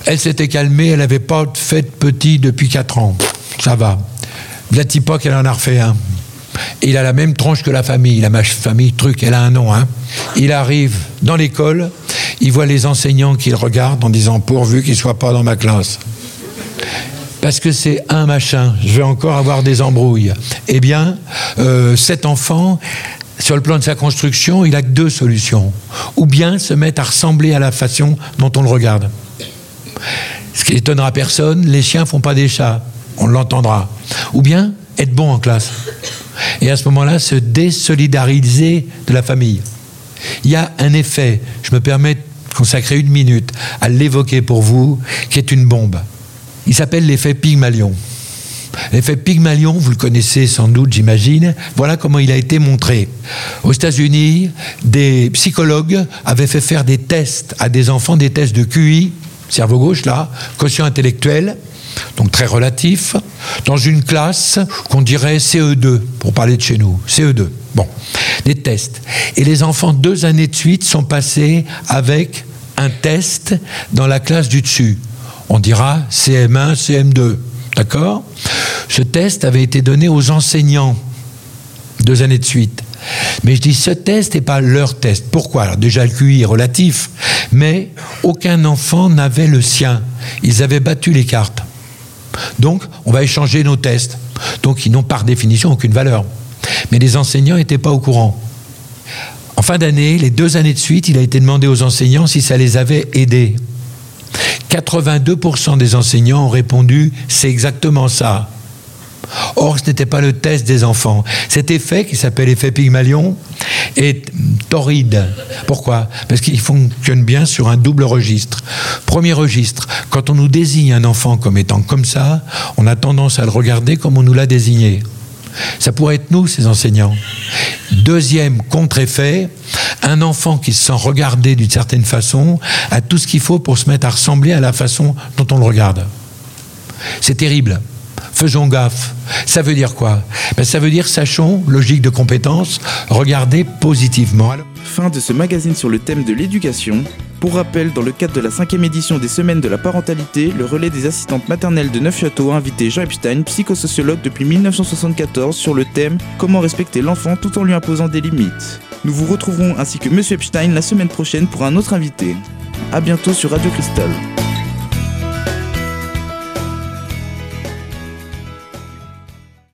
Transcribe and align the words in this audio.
Elle 0.06 0.18
s'était 0.18 0.48
calmée, 0.48 0.88
elle 0.88 0.98
n'avait 0.98 1.18
pas 1.18 1.44
fait 1.54 1.82
de 1.82 1.86
petit 1.88 2.38
depuis 2.38 2.68
quatre 2.68 2.98
ans. 2.98 3.16
Ça 3.60 3.74
va. 3.74 3.98
Vlatipoc, 4.70 5.24
elle 5.24 5.34
en 5.34 5.44
a 5.44 5.52
refait 5.52 5.80
un. 5.80 5.96
Il 6.82 6.96
a 6.96 7.02
la 7.02 7.12
même 7.12 7.34
tronche 7.34 7.62
que 7.62 7.70
la 7.70 7.82
famille. 7.82 8.20
La 8.20 8.30
famille, 8.42 8.92
truc, 8.92 9.22
elle 9.22 9.34
a 9.34 9.40
un 9.40 9.50
nom. 9.50 9.72
Hein. 9.72 9.88
Il 10.36 10.52
arrive 10.52 10.96
dans 11.22 11.36
l'école, 11.36 11.90
il 12.40 12.52
voit 12.52 12.66
les 12.66 12.86
enseignants 12.86 13.34
qui 13.34 13.50
le 13.50 13.56
regardent 13.56 14.04
en 14.04 14.10
disant 14.10 14.40
pourvu 14.40 14.82
qu'il 14.82 14.92
ne 14.92 14.98
soit 14.98 15.18
pas 15.18 15.32
dans 15.32 15.42
ma 15.42 15.56
classe. 15.56 15.98
Parce 17.40 17.60
que 17.60 17.72
c'est 17.72 18.02
un 18.08 18.26
machin, 18.26 18.74
je 18.82 18.96
vais 18.96 19.02
encore 19.02 19.36
avoir 19.36 19.62
des 19.62 19.82
embrouilles. 19.82 20.32
Eh 20.66 20.80
bien, 20.80 21.18
euh, 21.58 21.94
cet 21.94 22.24
enfant, 22.24 22.80
sur 23.38 23.54
le 23.54 23.60
plan 23.60 23.78
de 23.78 23.84
sa 23.84 23.94
construction, 23.94 24.64
il 24.64 24.74
a 24.74 24.82
deux 24.82 25.10
solutions. 25.10 25.72
Ou 26.16 26.24
bien 26.24 26.58
se 26.58 26.72
mettre 26.72 27.02
à 27.02 27.04
ressembler 27.04 27.52
à 27.52 27.58
la 27.58 27.70
façon 27.70 28.16
dont 28.38 28.50
on 28.56 28.62
le 28.62 28.70
regarde. 28.70 29.10
Ce 30.54 30.64
qui 30.64 30.72
étonnera 30.72 31.12
personne, 31.12 31.66
les 31.66 31.82
chiens 31.82 32.06
font 32.06 32.20
pas 32.20 32.34
des 32.34 32.48
chats 32.48 32.82
on 33.18 33.26
l'entendra. 33.26 33.88
Ou 34.32 34.42
bien 34.42 34.72
être 34.98 35.14
bon 35.14 35.30
en 35.30 35.38
classe. 35.38 35.70
Et 36.60 36.70
à 36.70 36.76
ce 36.76 36.84
moment-là, 36.86 37.18
se 37.18 37.34
désolidariser 37.34 38.86
de 39.06 39.12
la 39.12 39.22
famille. 39.22 39.60
Il 40.44 40.50
y 40.50 40.56
a 40.56 40.72
un 40.78 40.92
effet, 40.92 41.40
je 41.62 41.74
me 41.74 41.80
permets 41.80 42.14
de 42.14 42.20
consacrer 42.54 42.98
une 42.98 43.08
minute 43.08 43.50
à 43.80 43.88
l'évoquer 43.88 44.42
pour 44.42 44.62
vous, 44.62 44.98
qui 45.30 45.38
est 45.38 45.52
une 45.52 45.66
bombe. 45.66 45.96
Il 46.66 46.74
s'appelle 46.74 47.06
l'effet 47.06 47.34
Pygmalion. 47.34 47.92
L'effet 48.92 49.16
Pygmalion, 49.16 49.72
vous 49.72 49.90
le 49.90 49.96
connaissez 49.96 50.46
sans 50.46 50.66
doute, 50.66 50.92
j'imagine. 50.92 51.54
Voilà 51.76 51.96
comment 51.96 52.18
il 52.18 52.32
a 52.32 52.36
été 52.36 52.58
montré. 52.58 53.08
Aux 53.62 53.72
États-Unis, 53.72 54.50
des 54.82 55.30
psychologues 55.30 56.04
avaient 56.24 56.48
fait 56.48 56.60
faire 56.60 56.84
des 56.84 56.98
tests 56.98 57.54
à 57.60 57.68
des 57.68 57.90
enfants, 57.90 58.16
des 58.16 58.30
tests 58.30 58.56
de 58.56 58.64
QI, 58.64 59.12
cerveau 59.48 59.78
gauche 59.78 60.04
là, 60.04 60.30
quotient 60.58 60.84
intellectuel, 60.84 61.56
donc 62.16 62.30
très 62.30 62.46
relatif, 62.46 63.16
dans 63.66 63.76
une 63.76 64.02
classe 64.02 64.58
qu'on 64.90 65.02
dirait 65.02 65.38
CE2, 65.38 66.00
pour 66.18 66.32
parler 66.32 66.56
de 66.56 66.62
chez 66.62 66.78
nous, 66.78 67.00
CE2. 67.08 67.48
Bon, 67.74 67.86
des 68.44 68.54
tests. 68.54 69.02
Et 69.36 69.44
les 69.44 69.62
enfants, 69.62 69.92
deux 69.92 70.24
années 70.24 70.46
de 70.46 70.54
suite, 70.54 70.84
sont 70.84 71.04
passés 71.04 71.64
avec 71.88 72.44
un 72.76 72.90
test 72.90 73.56
dans 73.92 74.06
la 74.06 74.20
classe 74.20 74.48
du 74.48 74.62
dessus. 74.62 74.98
On 75.48 75.58
dira 75.58 76.00
CM1, 76.10 76.74
CM2. 76.74 77.36
D'accord? 77.76 78.22
Ce 78.88 79.02
test 79.02 79.44
avait 79.44 79.62
été 79.62 79.82
donné 79.82 80.08
aux 80.08 80.30
enseignants, 80.30 80.96
deux 82.00 82.22
années 82.22 82.38
de 82.38 82.44
suite. 82.44 82.82
Mais 83.42 83.56
je 83.56 83.60
dis, 83.60 83.74
ce 83.74 83.90
test 83.90 84.34
n'est 84.34 84.40
pas 84.40 84.60
leur 84.60 84.98
test. 84.98 85.26
Pourquoi? 85.30 85.64
Alors 85.64 85.76
déjà, 85.76 86.04
le 86.04 86.10
QI 86.10 86.42
est 86.42 86.46
relatif, 86.46 87.10
mais 87.54 87.90
aucun 88.22 88.64
enfant 88.64 89.08
n'avait 89.08 89.46
le 89.46 89.62
sien. 89.62 90.02
Ils 90.42 90.62
avaient 90.62 90.80
battu 90.80 91.12
les 91.12 91.24
cartes. 91.24 91.62
Donc, 92.58 92.82
on 93.06 93.12
va 93.12 93.22
échanger 93.22 93.62
nos 93.64 93.76
tests. 93.76 94.18
Donc, 94.62 94.84
ils 94.84 94.92
n'ont 94.92 95.02
par 95.02 95.24
définition 95.24 95.72
aucune 95.72 95.92
valeur. 95.92 96.24
Mais 96.90 96.98
les 96.98 97.16
enseignants 97.16 97.56
n'étaient 97.56 97.78
pas 97.78 97.92
au 97.92 98.00
courant. 98.00 98.40
En 99.56 99.62
fin 99.62 99.78
d'année, 99.78 100.18
les 100.18 100.30
deux 100.30 100.56
années 100.56 100.74
de 100.74 100.78
suite, 100.78 101.08
il 101.08 101.16
a 101.16 101.20
été 101.20 101.38
demandé 101.38 101.66
aux 101.66 101.82
enseignants 101.82 102.26
si 102.26 102.42
ça 102.42 102.56
les 102.56 102.76
avait 102.76 103.08
aidés. 103.14 103.54
82% 104.70 105.78
des 105.78 105.94
enseignants 105.94 106.46
ont 106.46 106.50
répondu 106.50 107.12
c'est 107.28 107.48
exactement 107.48 108.08
ça. 108.08 108.50
Or, 109.56 109.78
ce 109.78 109.86
n'était 109.86 110.06
pas 110.06 110.20
le 110.20 110.32
test 110.32 110.66
des 110.66 110.84
enfants. 110.84 111.24
Cet 111.48 111.70
effet, 111.70 112.04
qui 112.04 112.16
s'appelle 112.16 112.48
effet 112.48 112.70
Pygmalion, 112.70 113.36
est 113.96 114.30
torride. 114.68 115.24
Pourquoi? 115.66 116.08
Parce 116.28 116.40
qu'il 116.40 116.58
fonctionne 116.60 117.24
bien 117.24 117.44
sur 117.44 117.68
un 117.68 117.76
double 117.76 118.04
registre. 118.04 118.62
Premier 119.06 119.32
registre, 119.32 119.86
quand 120.10 120.30
on 120.30 120.34
nous 120.34 120.48
désigne 120.48 120.92
un 120.92 121.04
enfant 121.04 121.36
comme 121.36 121.58
étant 121.58 121.82
comme 121.82 122.04
ça, 122.04 122.42
on 122.76 122.86
a 122.86 122.96
tendance 122.96 123.38
à 123.38 123.44
le 123.44 123.50
regarder 123.50 123.96
comme 123.96 124.18
on 124.18 124.22
nous 124.22 124.34
l'a 124.34 124.46
désigné. 124.46 125.02
Ça 125.78 125.92
pourrait 125.92 126.16
être 126.16 126.30
nous, 126.30 126.46
ces 126.46 126.66
enseignants. 126.66 127.14
Deuxième 127.92 128.62
contre-effet, 128.62 129.48
un 130.02 130.20
enfant 130.22 130.58
qui 130.58 130.72
se 130.72 130.84
sent 130.84 130.92
regardé 130.92 131.54
d'une 131.54 131.70
certaine 131.70 132.04
façon 132.04 132.58
a 132.90 133.00
tout 133.00 133.18
ce 133.18 133.26
qu'il 133.26 133.40
faut 133.40 133.58
pour 133.58 133.78
se 133.78 133.88
mettre 133.88 134.06
à 134.06 134.10
ressembler 134.10 134.52
à 134.52 134.60
la 134.60 134.72
façon 134.72 135.14
dont 135.36 135.46
on 135.52 135.58
le 135.58 135.64
regarde. 135.64 136.06
C'est 137.20 137.36
terrible. 137.36 137.80
Faisons 138.34 138.66
gaffe. 138.66 139.14
Ça 139.46 139.62
veut 139.62 139.74
dire 139.74 139.94
quoi? 139.94 140.20
Ben, 140.56 140.64
Ça 140.64 140.80
veut 140.80 140.90
dire, 140.90 141.06
sachons, 141.06 141.62
logique 141.68 142.02
de 142.02 142.08
compétence, 142.10 142.80
regardez 143.08 143.64
positivement. 143.64 144.52
Fin 144.82 145.08
de 145.08 145.20
ce 145.20 145.32
magazine 145.32 145.74
sur 145.74 145.88
le 145.88 145.98
thème 146.00 146.24
de 146.24 146.32
l'éducation. 146.34 147.04
Pour 147.38 147.54
rappel, 147.54 147.92
dans 147.92 148.02
le 148.02 148.10
cadre 148.10 148.32
de 148.34 148.40
la 148.40 148.50
cinquième 148.50 148.84
édition 148.84 149.18
des 149.18 149.28
Semaines 149.28 149.60
de 149.60 149.68
la 149.68 149.78
parentalité, 149.78 150.52
le 150.56 150.64
relais 150.64 150.90
des 150.90 151.06
assistantes 151.06 151.48
maternelles 151.48 151.90
de 151.90 152.00
Neufchâteau 152.00 152.50
a 152.50 152.56
invité 152.56 152.90
Jean 152.90 153.02
Epstein, 153.02 153.42
psychosociologue 153.42 154.20
depuis 154.22 154.44
1974, 154.44 155.54
sur 155.54 155.74
le 155.74 155.84
thème 155.84 156.18
Comment 156.38 156.60
respecter 156.60 157.02
l'enfant 157.02 157.36
tout 157.36 157.56
en 157.58 157.64
lui 157.64 157.74
imposant 157.74 158.08
des 158.08 158.20
limites. 158.20 158.80
Nous 159.04 159.12
vous 159.12 159.26
retrouverons 159.26 159.76
ainsi 159.78 159.98
que 159.98 160.08
Monsieur 160.08 160.34
Epstein 160.34 160.68
la 160.72 160.82
semaine 160.82 161.08
prochaine 161.08 161.46
pour 161.46 161.64
un 161.64 161.76
autre 161.76 161.92
invité. 161.94 162.34
A 162.92 163.00
bientôt 163.00 163.32
sur 163.32 163.50
Radio 163.50 163.70
Cristal. 163.70 164.10